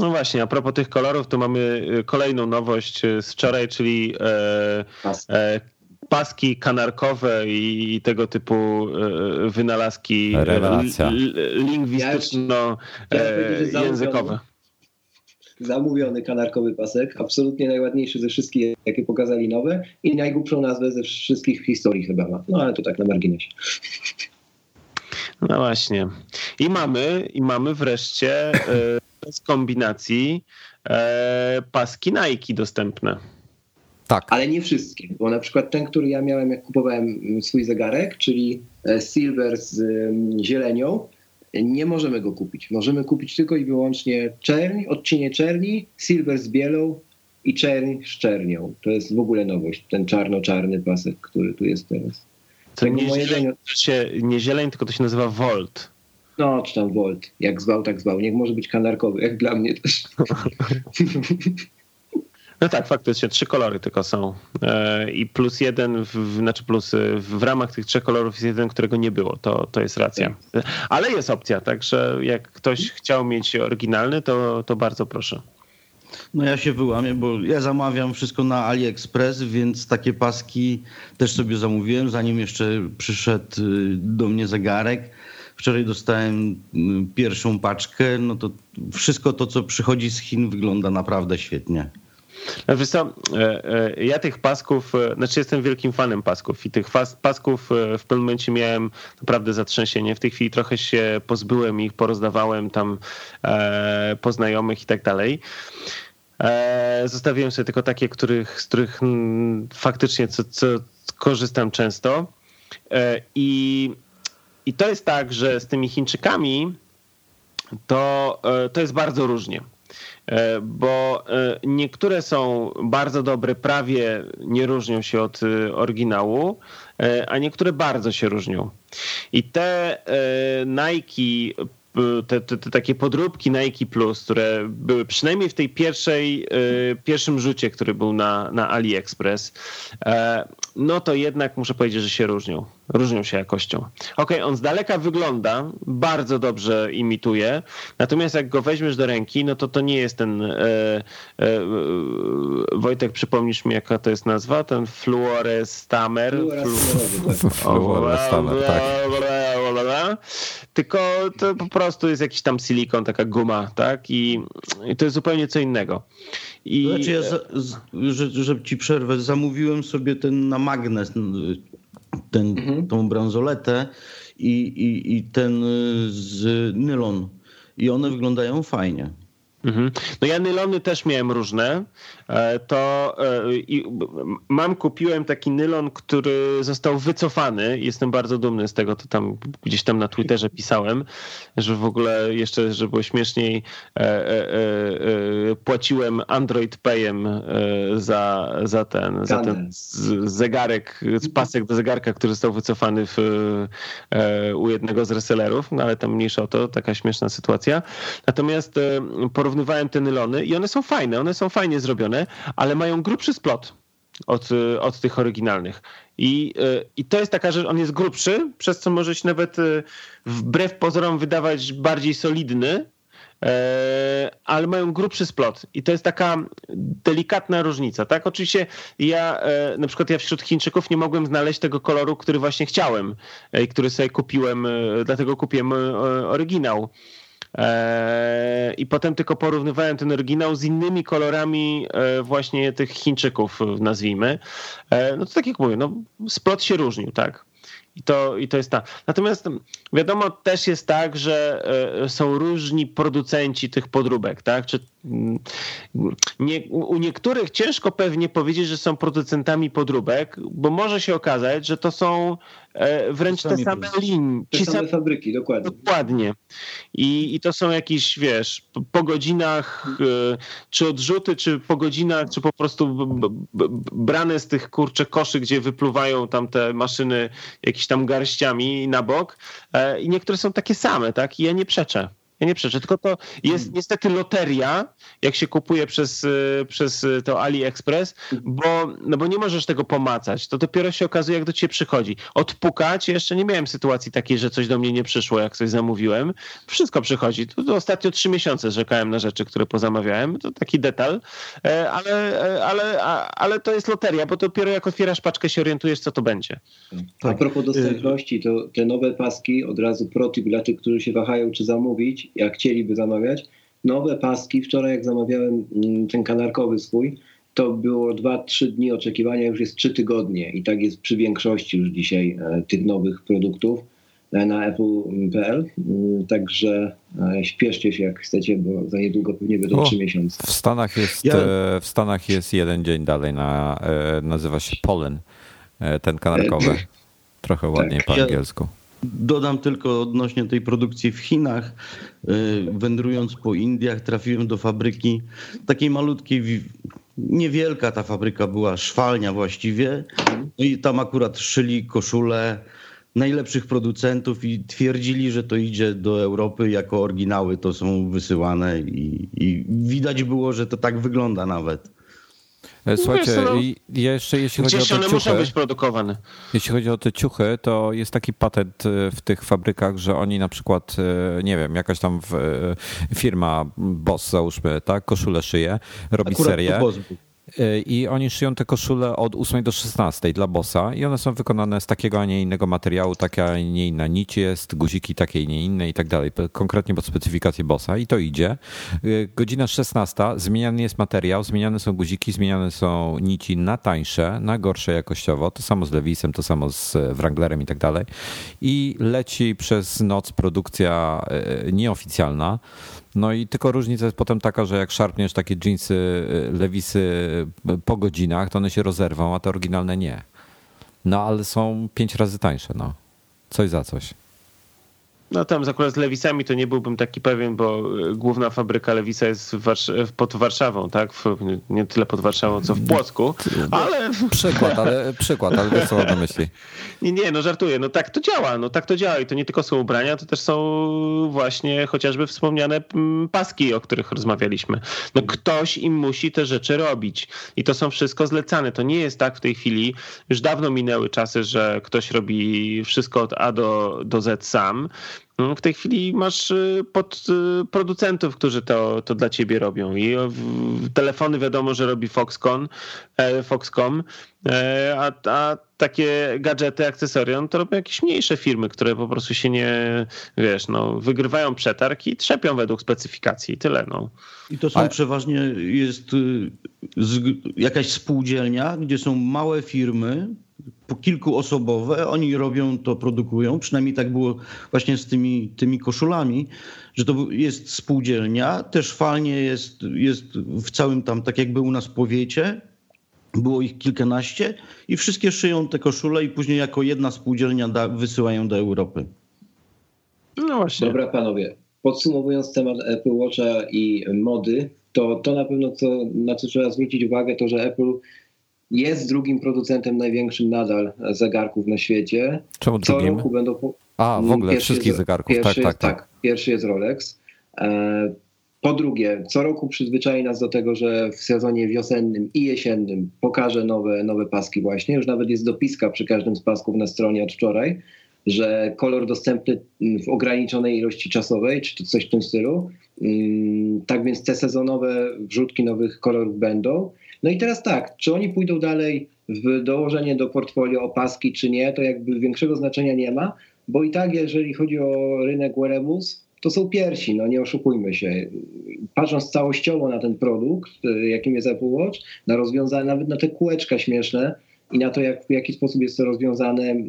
[0.00, 4.84] No właśnie, a propos tych kolorów, to mamy kolejną nowość z wczoraj, czyli e,
[5.28, 5.60] e,
[6.08, 8.88] paski kanarkowe i tego typu e,
[9.50, 10.44] wynalazki e,
[11.54, 14.38] lingwistyczno-językowe.
[15.60, 21.62] Zamówiony kanarkowy pasek, absolutnie najładniejszy ze wszystkich, jakie pokazali nowe i najgłupszą nazwę ze wszystkich
[21.62, 22.44] w historii chyba ma.
[22.48, 23.50] No ale to tak na marginesie.
[25.40, 26.08] No właśnie.
[26.58, 28.52] I mamy, i mamy wreszcie
[29.20, 30.44] bez kombinacji
[31.72, 33.16] paski Nike dostępne.
[34.06, 34.24] Tak.
[34.30, 38.62] Ale nie wszystkie, bo na przykład ten, który ja miałem, jak kupowałem swój zegarek, czyli
[38.88, 39.82] e, Silver z
[40.44, 41.08] zielenią,
[41.54, 42.70] nie możemy go kupić.
[42.70, 47.00] Możemy kupić tylko i wyłącznie czerń, odcienie czerni, Silver z bielą
[47.44, 48.74] i czerń z czernią.
[48.82, 52.26] To jest w ogóle nowość, ten czarno-czarny pasek, który tu jest teraz.
[52.74, 55.90] To nie, zieleń, to się, nie zieleń, tylko to się nazywa Volt.
[56.38, 57.30] No, czy tam Volt.
[57.40, 58.20] Jak zwał, tak zwał.
[58.20, 60.04] Niech może być kanarkowy, jak dla mnie też.
[62.60, 64.34] No tak, faktycznie trzy kolory tylko są.
[64.62, 68.96] E, I plus jeden, w, znaczy plus w ramach tych trzech kolorów jest jeden, którego
[68.96, 69.36] nie było.
[69.36, 70.34] To, to jest racja.
[70.88, 75.42] Ale jest opcja, także jak ktoś chciał mieć oryginalny, to, to bardzo proszę.
[76.34, 80.82] No ja się wyłamię, bo ja zamawiam wszystko na AliExpress, więc takie paski
[81.16, 85.10] też sobie zamówiłem, zanim jeszcze przyszedł y, do mnie zegarek.
[85.56, 86.56] Wczoraj dostałem y,
[87.14, 88.50] pierwszą paczkę, no to
[88.92, 91.90] wszystko to, co przychodzi z Chin wygląda naprawdę świetnie.
[92.68, 93.64] No wiesz co, e,
[93.96, 96.86] e, ja tych pasków, e, znaczy jestem wielkim fanem pasków i tych
[97.22, 100.14] pasków w pewnym momencie miałem naprawdę zatrzęsienie.
[100.14, 102.98] W tej chwili trochę się pozbyłem ich, porozdawałem tam
[104.20, 105.40] po znajomych i tak dalej.
[107.04, 110.66] Zostawiłem sobie tylko takie, których, z których mm, faktycznie co, co
[111.18, 112.32] korzystam często.
[113.34, 113.90] I,
[114.66, 116.74] I to jest tak, że z tymi Chińczykami
[117.86, 119.60] to, to jest bardzo różnie.
[120.26, 126.58] E, bo e, niektóre są bardzo dobre, prawie nie różnią się od e, oryginału,
[127.26, 128.70] a niektóre bardzo się różnią.
[129.32, 129.98] I te
[130.66, 131.62] Nike
[132.26, 136.48] te, te, te, takie podróbki Nike Plus, które były przynajmniej w tej pierwszej,
[137.04, 139.52] pierwszym rzucie, który był na, na AliExpress,
[140.76, 142.64] no to jednak muszę powiedzieć, że się różnią.
[142.88, 143.84] Różnią się jakością.
[144.16, 147.62] Ok, on z daleka wygląda, bardzo dobrze imituje,
[147.98, 150.42] natomiast jak go weźmiesz do ręki, no to to nie jest ten.
[150.42, 150.56] E,
[151.38, 151.60] e,
[152.72, 154.64] Wojtek, przypomnisz mi, jaka to jest nazwa?
[154.64, 156.36] Ten fluorestamer.
[157.50, 158.82] Fluorestamer, tak.
[160.74, 160.98] Tylko
[161.38, 164.10] to po prostu jest jakiś tam silikon, taka guma, tak?
[164.10, 164.40] I,
[164.86, 166.02] i to jest zupełnie co innego.
[166.64, 166.88] I...
[166.88, 167.38] Znaczy ja, za,
[167.92, 171.12] że, że ci przerwę, zamówiłem sobie ten na magnes,
[172.30, 172.86] ten, mhm.
[172.86, 173.86] tą bransoletę
[174.38, 175.62] i, i, i ten
[176.08, 177.28] z nylon.
[177.76, 179.10] I one wyglądają fajnie.
[179.64, 179.90] Mhm.
[180.20, 181.84] No ja nylony też miałem różne.
[182.28, 183.42] E, to e,
[184.48, 187.78] mam, kupiłem taki nylon, który został wycofany.
[187.78, 191.04] Jestem bardzo dumny z tego, to tam gdzieś tam na Twitterze pisałem,
[191.56, 193.62] że w ogóle jeszcze, żeby było śmieszniej,
[193.98, 197.28] e, płaciłem Android Payem
[197.96, 199.68] za, za ten, za ten
[200.24, 201.00] zegarek,
[201.34, 203.18] pasek do zegarka, który został wycofany w,
[204.56, 207.82] u jednego z resellerów, no ale tam mniejsza o to, taka śmieszna sytuacja.
[208.26, 208.80] Natomiast
[209.32, 212.13] porównywałem te nylony i one są fajne, one są fajnie zrobione
[212.56, 213.74] ale mają grubszy splot
[214.26, 214.48] od,
[214.80, 215.82] od tych oryginalnych.
[216.18, 216.54] I,
[216.96, 219.82] I to jest taka rzecz, on jest grubszy, przez co może się nawet y,
[220.26, 222.86] wbrew pozorom wydawać bardziej solidny,
[223.44, 226.36] e, ale mają grubszy splot i to jest taka
[227.04, 228.26] delikatna różnica, tak?
[228.26, 228.66] Oczywiście
[228.98, 233.16] ja, e, na przykład ja wśród Chińczyków nie mogłem znaleźć tego koloru, który właśnie chciałem
[233.52, 234.66] e, i który sobie kupiłem,
[235.04, 235.72] dlatego kupiłem
[236.28, 236.88] oryginał.
[237.58, 244.38] E, I potem tylko porównywałem ten oryginał z innymi kolorami e, właśnie tych Chińczyków, nazwijmy.
[244.90, 245.92] E, no to tak jak mówię, no
[246.28, 247.44] splot się różnił, tak?
[247.96, 248.82] I to, I to jest ta.
[249.06, 249.48] Natomiast
[249.92, 251.64] wiadomo, też jest tak, że
[252.08, 254.66] są różni producenci tych podróbek, tak?
[254.66, 255.38] Czy mm,
[256.40, 261.76] nie, u niektórych ciężko pewnie powiedzieć, że są producentami podróbek, bo może się okazać, że
[261.76, 262.63] to są E,
[263.10, 264.44] wręcz te same linie.
[264.50, 265.70] Te same fabryki, dokładnie.
[265.70, 266.34] Dokładnie.
[266.94, 270.36] I, I to są jakieś, wiesz, po godzinach, e,
[270.70, 273.08] czy odrzuty, czy po godzinach, czy po prostu
[273.92, 277.28] brane z tych kurcze koszy, gdzie wypluwają tam te maszyny
[277.62, 279.38] jakieś tam garściami na bok.
[279.72, 281.40] E, I niektóre są takie same, tak?
[281.40, 282.08] I ja nie przeczę.
[282.44, 283.74] Ja nie przeczę, tylko to jest hmm.
[283.74, 288.64] niestety loteria, jak się kupuje przez, y, przez y, to AliExpress, bo,
[289.06, 290.48] no bo nie możesz tego pomacać.
[290.48, 292.16] To dopiero się okazuje, jak do ciebie przychodzi.
[292.34, 296.34] Odpukać, jeszcze nie miałem sytuacji takiej, że coś do mnie nie przyszło, jak coś zamówiłem.
[296.66, 297.46] Wszystko przychodzi.
[297.46, 300.38] To ostatnio trzy miesiące czekałem na rzeczy, które pozamawiałem.
[300.38, 301.20] To taki detal,
[301.64, 303.02] e, ale, e, ale,
[303.36, 306.60] ale to jest loteria, bo dopiero jak otwierasz paczkę się orientujesz, co to będzie.
[307.20, 307.32] Tak.
[307.32, 311.50] A propos dostępności, to te nowe paski, od razu protip dla tych, którzy się wahają,
[311.50, 313.48] czy zamówić, jak chcieliby zamawiać.
[313.84, 317.18] Nowe paski, wczoraj jak zamawiałem mm, ten kanarkowy swój,
[317.54, 321.88] to było 2-3 dni oczekiwania, już jest 3 tygodnie i tak jest przy większości już
[321.88, 323.80] dzisiaj e, tych nowych produktów
[324.32, 326.96] e, na apple.pl, mm, także
[327.38, 330.46] e, śpieszcie się jak chcecie, bo za niedługo pewnie będą o, 3 miesiące.
[330.46, 331.34] W Stanach jest, ja...
[331.80, 333.78] w Stanach jest jeden dzień dalej, na,
[334.22, 335.18] nazywa się Pollen,
[336.02, 336.76] ten kanarkowy.
[337.40, 338.06] Trochę ładniej tak.
[338.06, 338.66] po angielsku.
[339.12, 341.72] Dodam tylko odnośnie tej produkcji w Chinach.
[342.28, 345.22] Y, wędrując po Indiach, trafiłem do fabryki
[345.66, 346.62] takiej malutkiej,
[347.18, 350.04] niewielka ta fabryka była, szwalnia właściwie.
[350.58, 352.58] No I tam akurat szyli koszule
[353.14, 359.28] najlepszych producentów i twierdzili, że to idzie do Europy jako oryginały, to są wysyłane i,
[359.32, 361.93] i widać było, że to tak wygląda nawet.
[362.86, 363.50] E, słuchajcie, no,
[363.88, 366.16] jeszcze jeśli chodzi o te one ciuchy, muszą być produkowane.
[366.54, 370.38] Jeśli chodzi o te ciuchy, to jest taki patent e, w tych fabrykach, że oni
[370.38, 370.96] na przykład,
[371.38, 372.20] e, nie wiem, jakaś tam
[373.14, 375.78] firma Boss załóżmy, tak, koszulę szyje,
[376.10, 376.80] robi Akurat serię.
[377.58, 381.34] Y, I oni szyją te koszule od 8 do 16 dla bossa i one są
[381.34, 385.46] wykonane z takiego, a nie innego materiału, taka, a nie inna nić jest, guziki takie,
[385.46, 387.96] nie inne i tak dalej, konkretnie pod specyfikację bossa.
[387.98, 388.56] I to idzie.
[389.04, 394.58] Y, godzina 16, zmieniany jest materiał, zmieniane są guziki, zmieniane są nici na tańsze, na
[394.58, 398.04] gorsze jakościowo, to samo z Lewisem, to samo z Wranglerem i tak dalej.
[398.60, 401.24] I leci przez noc produkcja
[401.68, 402.58] y, nieoficjalna,
[403.14, 406.98] no i tylko różnica jest potem taka, że jak szarpniesz takie jeansy, y, lewisy
[407.70, 410.22] y, po godzinach, to one się rozerwą, a te oryginalne nie.
[411.04, 412.94] No ale są pięć razy tańsze, no.
[413.50, 414.14] Coś za coś.
[415.30, 419.26] No tam akurat z Lewisami to nie byłbym taki pewien, bo y, główna fabryka Lewisa
[419.26, 419.56] jest
[420.16, 421.10] pod Warszawą, tak?
[421.70, 423.34] nie tyle pod Warszawą, co w Płocku,
[423.70, 424.10] ale...
[424.30, 426.46] Przykład, ale przykład, ale wiesz co mam na myśli.
[427.02, 429.44] Nie, nie, no żartuję, no tak to działa, no tak to działa i to nie
[429.44, 434.80] tylko są ubrania, to też są właśnie chociażby wspomniane mm, paski, o których rozmawialiśmy.
[435.14, 438.72] No ktoś im musi te rzeczy robić i to są wszystko zlecane.
[438.72, 439.94] To nie jest tak w tej chwili,
[440.28, 444.88] już dawno minęły czasy, że ktoś robi wszystko od A do, do Z sam.
[445.56, 447.24] W tej chwili masz y, pod
[447.62, 449.96] y, producentów, którzy to, to dla ciebie robią.
[449.96, 450.16] I
[450.94, 452.68] telefony wiadomo, że robi Foxconn,
[453.16, 454.02] e, Foxcom,
[454.48, 459.34] e, a, a takie gadżety, akcesoria, no to robią jakieś mniejsze firmy, które po prostu
[459.34, 459.70] się nie,
[460.36, 464.10] wiesz, no, wygrywają przetarg i trzepią według specyfikacji i tyle, no.
[464.50, 464.88] I to są a...
[464.88, 466.50] przeważnie, jest y,
[467.56, 470.28] jakaś spółdzielnia, gdzie są małe firmy,
[470.86, 474.36] po kilkuosobowe, oni robią to, produkują, przynajmniej tak było
[474.70, 476.46] właśnie z tymi, tymi koszulami,
[476.94, 481.86] że to jest spółdzielnia, też falnie jest, jest w całym tam, tak jakby u nas
[481.86, 482.60] w powiecie,
[483.34, 484.54] było ich kilkanaście
[484.88, 489.04] i wszystkie szyją te koszule i później jako jedna spółdzielnia da, wysyłają do Europy.
[490.36, 490.86] No właśnie.
[490.86, 496.46] Dobra panowie, podsumowując temat Apple Watcha i mody, to to na pewno co, na co
[496.46, 497.92] trzeba zwrócić uwagę, to że Apple
[498.70, 502.42] jest drugim producentem największym nadal zegarków na świecie.
[502.58, 503.16] Czemu Co drugim?
[503.16, 503.54] roku będą.
[503.54, 503.74] Po...
[503.96, 505.36] A, w ogóle wszystkich jest, zegarków.
[505.36, 506.08] Tak, tak, jest, tak, tak.
[506.22, 507.20] Pierwszy jest Rolex.
[507.58, 508.14] E,
[508.60, 513.64] po drugie, co roku przyzwyczai nas do tego, że w sezonie wiosennym i jesiennym pokaże
[513.64, 514.94] nowe, nowe paski właśnie.
[514.94, 517.82] Już nawet jest dopiska przy każdym z pasków na stronie od wczoraj,
[518.26, 522.70] że kolor dostępny w ograniczonej ilości czasowej, czy coś w tym stylu.
[523.02, 526.90] Mm, tak więc te sezonowe wrzutki nowych kolorów będą.
[527.24, 531.72] No i teraz tak, czy oni pójdą dalej w dołożenie do portfolio opaski, czy nie,
[531.72, 533.32] to jakby większego znaczenia nie ma,
[533.68, 538.26] bo i tak, jeżeli chodzi o rynek wearables, to są pierwsi, no nie oszukujmy się.
[538.94, 543.28] Patrząc całościowo na ten produkt, y, jakim jest Apple Watch, na rozwiązania, nawet na te
[543.28, 544.34] kółeczka śmieszne
[544.72, 546.84] i na to, jak, w jaki sposób jest to rozwiązane mm,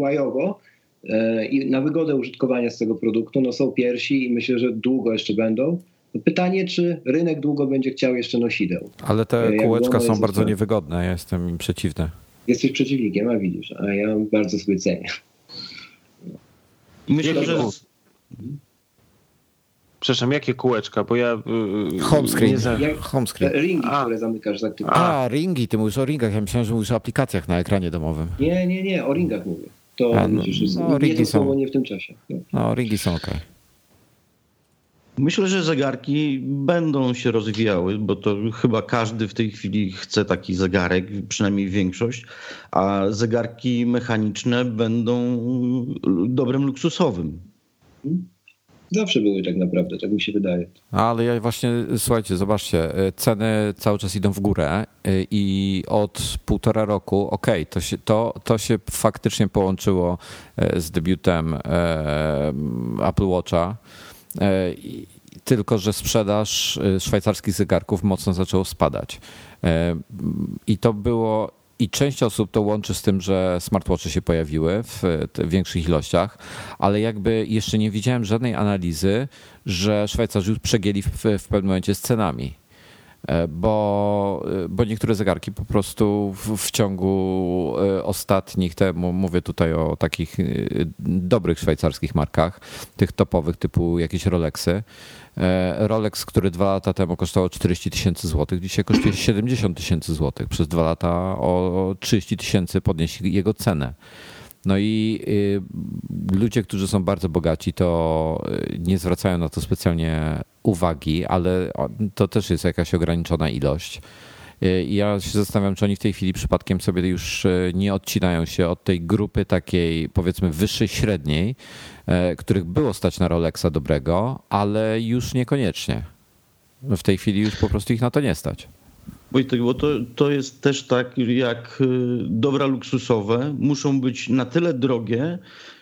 [0.00, 0.58] UI-owo,
[1.04, 5.12] y, i na wygodę użytkowania z tego produktu, no są pierwsi i myślę, że długo
[5.12, 5.78] jeszcze będą.
[6.24, 8.90] Pytanie, czy rynek długo będzie chciał jeszcze nosideł.
[9.02, 12.10] Ale te e, kółeczka są bardzo niewygodne, ja jestem im przeciwny.
[12.48, 15.06] Jesteś przeciwnikiem, a widzisz, a ja bardzo sobie cenię.
[17.08, 17.58] Myślę, że...
[20.00, 21.04] Przepraszam, jakie kółeczka?
[21.04, 21.42] Bo ja.
[21.96, 22.58] Y, home screen.
[22.58, 22.78] Za...
[23.00, 23.52] Home screen.
[23.52, 24.00] Ringi, a.
[24.00, 25.02] które zamykasz z aktywnością.
[25.02, 26.34] A, ringi, ty mówisz o ringach.
[26.34, 28.28] Ja myślałem, że mówisz o aplikacjach na ekranie domowym.
[28.40, 29.64] Nie, nie, nie, o ringach mówię.
[29.96, 30.42] To a, no,
[30.76, 31.54] no, to są...
[31.54, 32.14] nie w tym czasie.
[32.30, 33.30] No, no ringi są ok.
[35.20, 40.54] Myślę, że zegarki będą się rozwijały, bo to chyba każdy w tej chwili chce taki
[40.54, 42.24] zegarek, przynajmniej większość,
[42.70, 45.36] a zegarki mechaniczne będą
[46.28, 47.40] dobrem luksusowym.
[48.90, 50.66] Zawsze były tak naprawdę, tak mi się wydaje.
[50.90, 54.86] Ale ja właśnie, słuchajcie, zobaczcie, ceny cały czas idą w górę
[55.30, 60.18] i od półtora roku, okej, okay, to, się, to, to się faktycznie połączyło
[60.56, 62.52] e, z debiutem e,
[63.08, 63.76] Apple Watcha
[64.09, 64.09] E,
[65.44, 69.20] tylko że sprzedaż e, szwajcarskich zegarków mocno zaczęło spadać.
[69.64, 69.96] E,
[70.66, 75.02] I to było i część osób to łączy z tym, że smartwatche się pojawiły w
[75.44, 76.38] większych ilościach,
[76.78, 79.28] ale jakby jeszcze nie widziałem żadnej analizy,
[79.66, 81.08] że Szwajcarzy już przegięli w,
[81.38, 82.54] w pewnym momencie z cenami.
[83.28, 89.42] E, bo, e, bo niektóre zegarki po prostu w, w ciągu e, ostatnich, te, mówię
[89.42, 90.36] tutaj o takich
[90.98, 92.60] dobrych szwajcarskich markach,
[92.96, 94.82] tych topowych typu jakieś Rolexy.
[95.78, 100.48] Rolex, który dwa lata temu kosztował 40 tysięcy złotych, dzisiaj kosztuje 70 tysięcy złotych.
[100.48, 101.08] Przez dwa lata
[101.38, 103.94] o 30 tysięcy podnieśli jego cenę.
[104.64, 105.62] No i y,
[106.38, 108.42] ludzie, którzy są bardzo bogaci, to
[108.74, 111.72] y, nie zwracają na to specjalnie uwagi, ale
[112.14, 114.00] to też jest jakaś ograniczona ilość.
[114.62, 118.68] Y, ja się zastanawiam, czy oni w tej chwili przypadkiem sobie już nie odcinają się
[118.68, 121.56] od tej grupy takiej, powiedzmy, wyższej średniej,
[122.38, 126.02] których było stać na Rolexa dobrego, ale już niekoniecznie.
[126.82, 128.68] W tej chwili już po prostu ich na to nie stać.
[129.32, 131.86] Wojtek, bo to, to jest też tak, jak y,
[132.22, 135.38] dobra luksusowe muszą być na tyle drogie,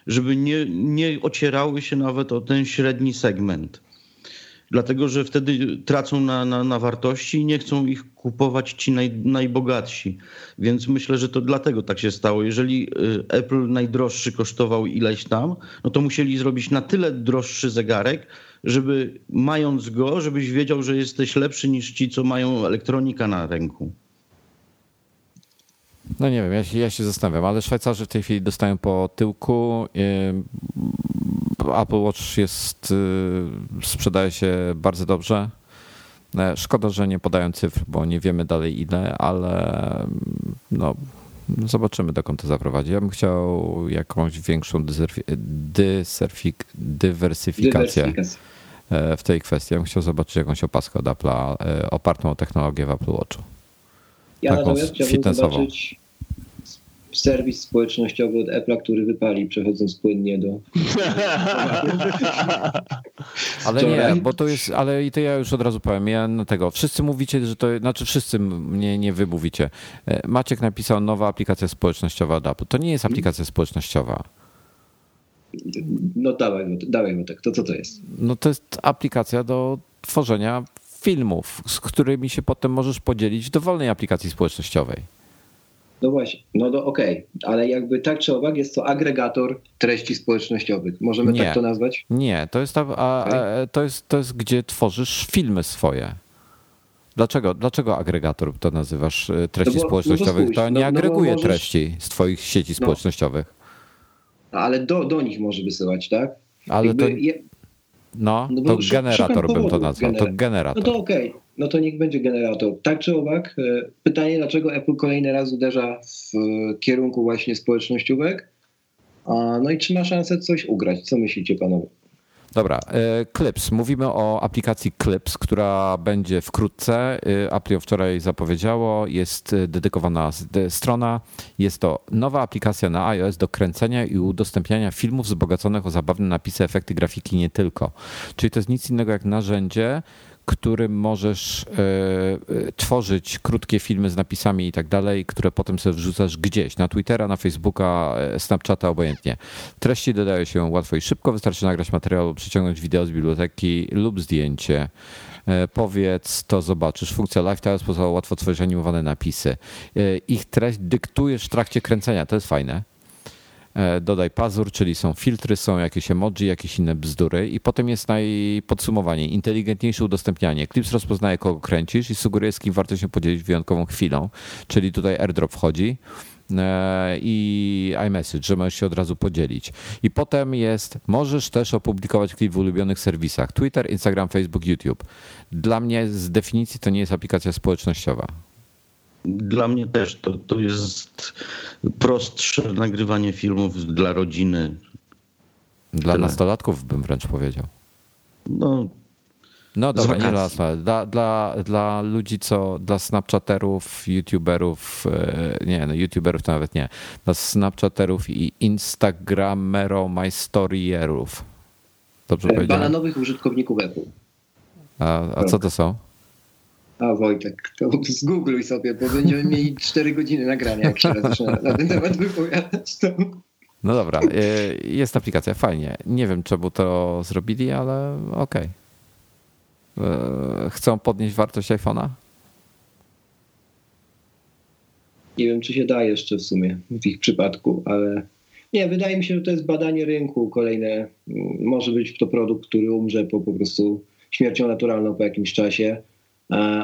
[0.06, 3.80] żeby nie, nie ocierały się nawet o ten średni segment.
[4.70, 9.10] Dlatego, że wtedy tracą na, na, na wartości i nie chcą ich kupować ci naj,
[9.24, 10.18] najbogatsi.
[10.58, 12.42] Więc myślę, że to dlatego tak się stało.
[12.42, 18.26] Jeżeli y, Apple najdroższy kosztował ileś tam, no to musieli zrobić na tyle droższy zegarek,
[18.64, 23.92] żeby mając go, żebyś wiedział, że jesteś lepszy niż ci, co mają elektronika na ręku.
[26.20, 29.10] No nie wiem, ja się, ja się zastanawiam, ale Szwajcarzy w tej chwili dostają po
[29.16, 29.86] tyłku.
[31.74, 32.90] Apple Watch jest,
[33.82, 35.50] y, sprzedaje się bardzo dobrze.
[36.38, 40.06] E, szkoda, że nie podają cyfr, bo nie wiemy dalej ile, ale
[40.70, 40.94] no,
[41.66, 42.92] zobaczymy dokąd to zaprowadzi.
[42.92, 44.84] Ja bym chciał jakąś większą
[46.74, 48.12] dywersyfikację
[48.90, 49.74] e, w tej kwestii.
[49.74, 53.42] Ja bym chciał zobaczyć jakąś opaskę od Apple'a e, opartą o technologię w Apple Watchu.
[54.42, 55.96] Ja Taką natomiast chciałbym zobaczyć
[57.20, 60.48] serwis społecznościowy od Apple'a, który wypali, przechodząc płynnie do.
[63.66, 66.44] ale nie, bo to jest, ale i to ja już od razu powiem, ja na
[66.44, 68.38] tego, wszyscy mówicie, że to, znaczy wszyscy
[68.70, 69.70] nie, nie wy mówicie.
[70.06, 72.66] E, Maciek napisał nowa aplikacja społecznościowa od Apple.
[72.66, 74.24] To nie jest aplikacja społecznościowa.
[76.16, 78.02] No dawaj, dawaj tak, to co to jest?
[78.18, 80.64] No to jest aplikacja do tworzenia
[81.00, 85.17] filmów, z którymi się potem możesz podzielić w dowolnej aplikacji społecznościowej.
[86.02, 87.50] No właśnie, no to okej, okay.
[87.52, 91.00] ale jakby tak czy owak jest to agregator treści społecznościowych.
[91.00, 92.06] Możemy nie, tak to nazwać?
[92.10, 93.68] Nie, to jest, ta, a, okay.
[93.72, 96.14] to, jest, to jest gdzie tworzysz filmy swoje.
[97.16, 100.48] Dlaczego, dlaczego agregator to nazywasz e, treści no bo, społecznościowych?
[100.48, 101.46] No to nie no, no agreguje możesz...
[101.46, 102.76] treści z twoich sieci no.
[102.76, 103.54] społecznościowych.
[104.52, 106.30] Ale do, do nich może wysyłać, tak?
[106.68, 107.08] Ale jakby to...
[107.08, 107.34] Je...
[108.14, 110.14] No, no to generator bym to nazwał.
[110.14, 110.84] To generator.
[110.84, 111.30] No to okej.
[111.30, 112.72] Okay no to niech będzie generator.
[112.82, 118.48] Tak czy owak, e, pytanie, dlaczego Apple kolejny raz uderza w kierunku właśnie społecznościówek?
[119.62, 121.02] No i czy ma szansę coś ugrać?
[121.02, 121.86] Co myślicie panowie?
[122.52, 123.70] Dobra, e, Clips.
[123.70, 127.18] Mówimy o aplikacji Clips, która będzie wkrótce.
[127.44, 130.30] E, Apple wczoraj zapowiedziało, jest dedykowana
[130.68, 131.20] strona.
[131.58, 136.64] Jest to nowa aplikacja na iOS do kręcenia i udostępniania filmów wzbogaconych o zabawne napisy,
[136.64, 137.90] efekty grafiki, nie tylko.
[138.36, 140.02] Czyli to jest nic innego jak narzędzie,
[140.48, 141.66] którym możesz e,
[142.66, 146.88] e, tworzyć krótkie filmy z napisami i tak dalej, które potem sobie wrzucasz gdzieś, na
[146.88, 149.36] Twittera, na Facebooka, e, Snapchata, obojętnie.
[149.78, 154.88] Treści dodaje się łatwo i szybko, wystarczy nagrać materiał, przyciągnąć wideo z biblioteki lub zdjęcie.
[155.74, 157.12] Powiedz, to zobaczysz.
[157.12, 159.56] Funkcja Lifestyle pozwala łatwo tworzyć animowane napisy.
[160.28, 162.82] Ich treść dyktujesz w trakcie kręcenia, to jest fajne.
[163.78, 168.08] E, dodaj pazur, czyli są filtry, są jakieś emoji, jakieś inne bzdury i potem jest
[168.66, 170.66] podsumowanie, inteligentniejsze udostępnianie.
[170.66, 174.28] Clips rozpoznaje, kogo kręcisz i sugeruje, z kim warto się podzielić wyjątkową chwilą,
[174.66, 175.96] czyli tutaj airdrop wchodzi
[176.50, 179.72] e, i iMessage, że możesz się od razu podzielić.
[180.02, 185.04] I potem jest, możesz też opublikować klip w ulubionych serwisach Twitter, Instagram, Facebook, YouTube.
[185.52, 188.47] Dla mnie z definicji to nie jest aplikacja społecznościowa.
[189.36, 191.32] Dla mnie też to, to jest
[191.98, 194.76] prostsze nagrywanie filmów dla rodziny.
[195.92, 196.26] Dla Tyle.
[196.26, 197.64] nastolatków bym wręcz powiedział.
[198.46, 198.88] No,
[199.76, 205.94] no dobra, nie dla, dla, dla, dla ludzi, co dla snapchatterów, youtuberów, e, nie, no
[205.94, 206.88] youtuberów to nawet nie,
[207.24, 211.44] dla snapchatterów i instagramero, my storierów.
[212.28, 212.82] Dobrze powiedziałem?
[212.82, 214.04] Bananowych użytkowników Apple.
[214.98, 215.94] A, a co to są?
[216.98, 221.76] A Wojtek, to zgoogluj sobie, bo będziemy mieli 4 godziny nagrania, jak się raz na,
[221.76, 222.98] ten temat wypowiadać.
[222.98, 223.08] To...
[223.84, 225.96] No dobra, y, jest aplikacja, fajnie.
[226.06, 228.68] Nie wiem, czemu to zrobili, ale okej.
[229.96, 230.70] Okay.
[230.70, 232.08] Chcą podnieść wartość iPhone'a?
[235.38, 238.26] Nie wiem, czy się da jeszcze w sumie w ich przypadku, ale
[238.72, 241.08] nie, wydaje mi się, że to jest badanie rynku kolejne.
[241.60, 246.02] Może być to produkt, który umrze po, po prostu śmiercią naturalną po jakimś czasie E,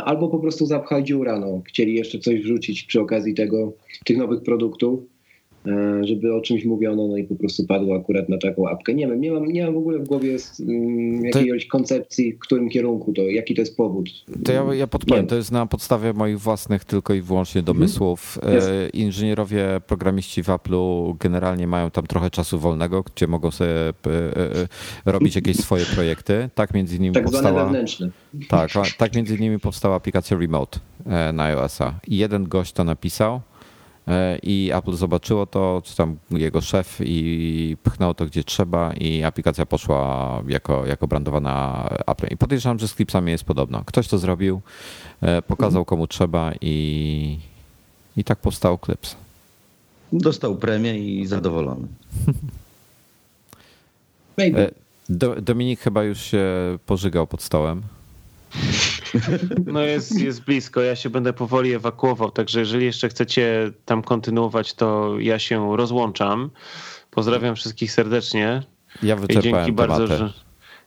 [0.04, 1.38] albo po prostu zapchać dziura.
[1.38, 1.62] No.
[1.66, 3.72] Chcieli jeszcze coś wrzucić przy okazji tego,
[4.04, 5.00] tych nowych produktów.
[5.66, 8.94] E, żeby o czymś mówiono, no i po prostu padło akurat na taką apkę.
[8.94, 11.70] Nie wiem, nie mam, nie mam w ogóle w głowie mm, jakiejś to...
[11.70, 14.08] koncepcji, w którym kierunku to, jaki to jest powód.
[14.44, 17.76] To ja, ja podpowiem, to jest na podstawie moich własnych tylko i wyłącznie mhm.
[17.76, 18.38] domysłów.
[18.42, 18.90] Mhm.
[18.92, 23.92] Inżynierowie, programiści w Apple'u generalnie mają tam trochę czasu wolnego, gdzie mogą sobie e,
[25.04, 26.48] robić jakieś swoje projekty.
[26.54, 27.64] Tak między innymi tak powstała...
[27.64, 28.10] wewnętrzne.
[28.48, 30.80] Tak, tak między innymi powstała aplikacja Remote
[31.32, 32.00] na iOS-a.
[32.08, 33.53] I jeden gość to napisał, E,
[34.42, 39.66] i Apple zobaczyło to, czy tam jego szef i pchnął to gdzie trzeba i aplikacja
[39.66, 42.26] poszła jako, jako brandowana Apple.
[42.30, 43.82] I podejrzewam, że z Clipsami jest podobno.
[43.86, 44.60] Ktoś to zrobił,
[45.20, 45.84] e, pokazał mhm.
[45.84, 47.38] komu trzeba i,
[48.16, 49.16] i tak powstał Clips.
[50.12, 51.86] Dostał premię i zadowolony.
[54.38, 54.70] E,
[55.08, 56.44] do, Dominik chyba już się
[56.86, 57.82] pożygał pod stołem.
[59.66, 64.74] No jest, jest blisko, ja się będę powoli ewakuował, także jeżeli jeszcze chcecie tam kontynuować,
[64.74, 66.50] to ja się rozłączam.
[67.10, 68.62] Pozdrawiam wszystkich serdecznie.
[69.02, 70.32] Ja wyczerpałem I dzięki bardzo, że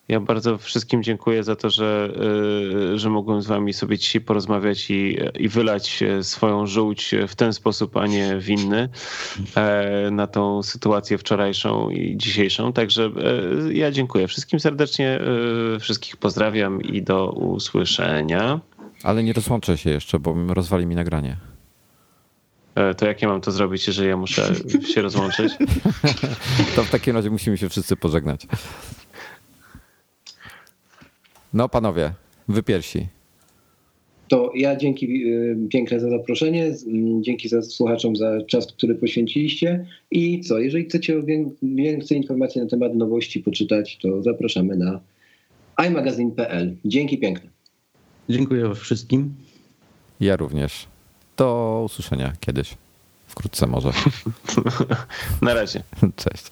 [0.08, 2.14] ja bardzo wszystkim dziękuję za to, że,
[2.94, 7.54] y, że mogłem z wami sobie dzisiaj porozmawiać i, i wylać swoją żółć w ten
[7.54, 8.90] sposób, a nie w inny
[9.56, 12.74] e, na tą sytuację wczorajszą i dzisiejszą.
[12.74, 13.12] Także
[13.68, 15.20] e, ja dziękuję wszystkim serdecznie,
[15.76, 18.60] e, wszystkich pozdrawiam i do usłyszenia.
[19.04, 21.38] Ale nie rozłączę się jeszcze, bo rozwali mi nagranie.
[22.98, 24.54] To jak ja mam to zrobić, jeżeli ja muszę
[24.94, 25.54] się rozłączyć?
[26.76, 28.48] To w takim razie musimy się wszyscy pożegnać.
[31.58, 32.14] No panowie,
[32.48, 33.08] wy pierwsi.
[34.28, 36.72] To ja dzięki y, piękne za zaproszenie,
[37.22, 41.24] dzięki za słuchaczom za czas, który poświęciliście i co, jeżeli chcecie
[41.62, 45.00] więcej informacji na temat nowości poczytać, to zapraszamy na
[45.88, 46.76] iMagazine.pl.
[46.86, 47.50] Dzięki piękne.
[48.30, 49.36] Dziękuję wszystkim.
[50.20, 50.88] Ja również.
[51.38, 52.78] Do usłyszenia kiedyś.
[53.28, 53.92] Wkrótce może.
[55.42, 55.84] na razie.
[56.16, 56.52] Cześć.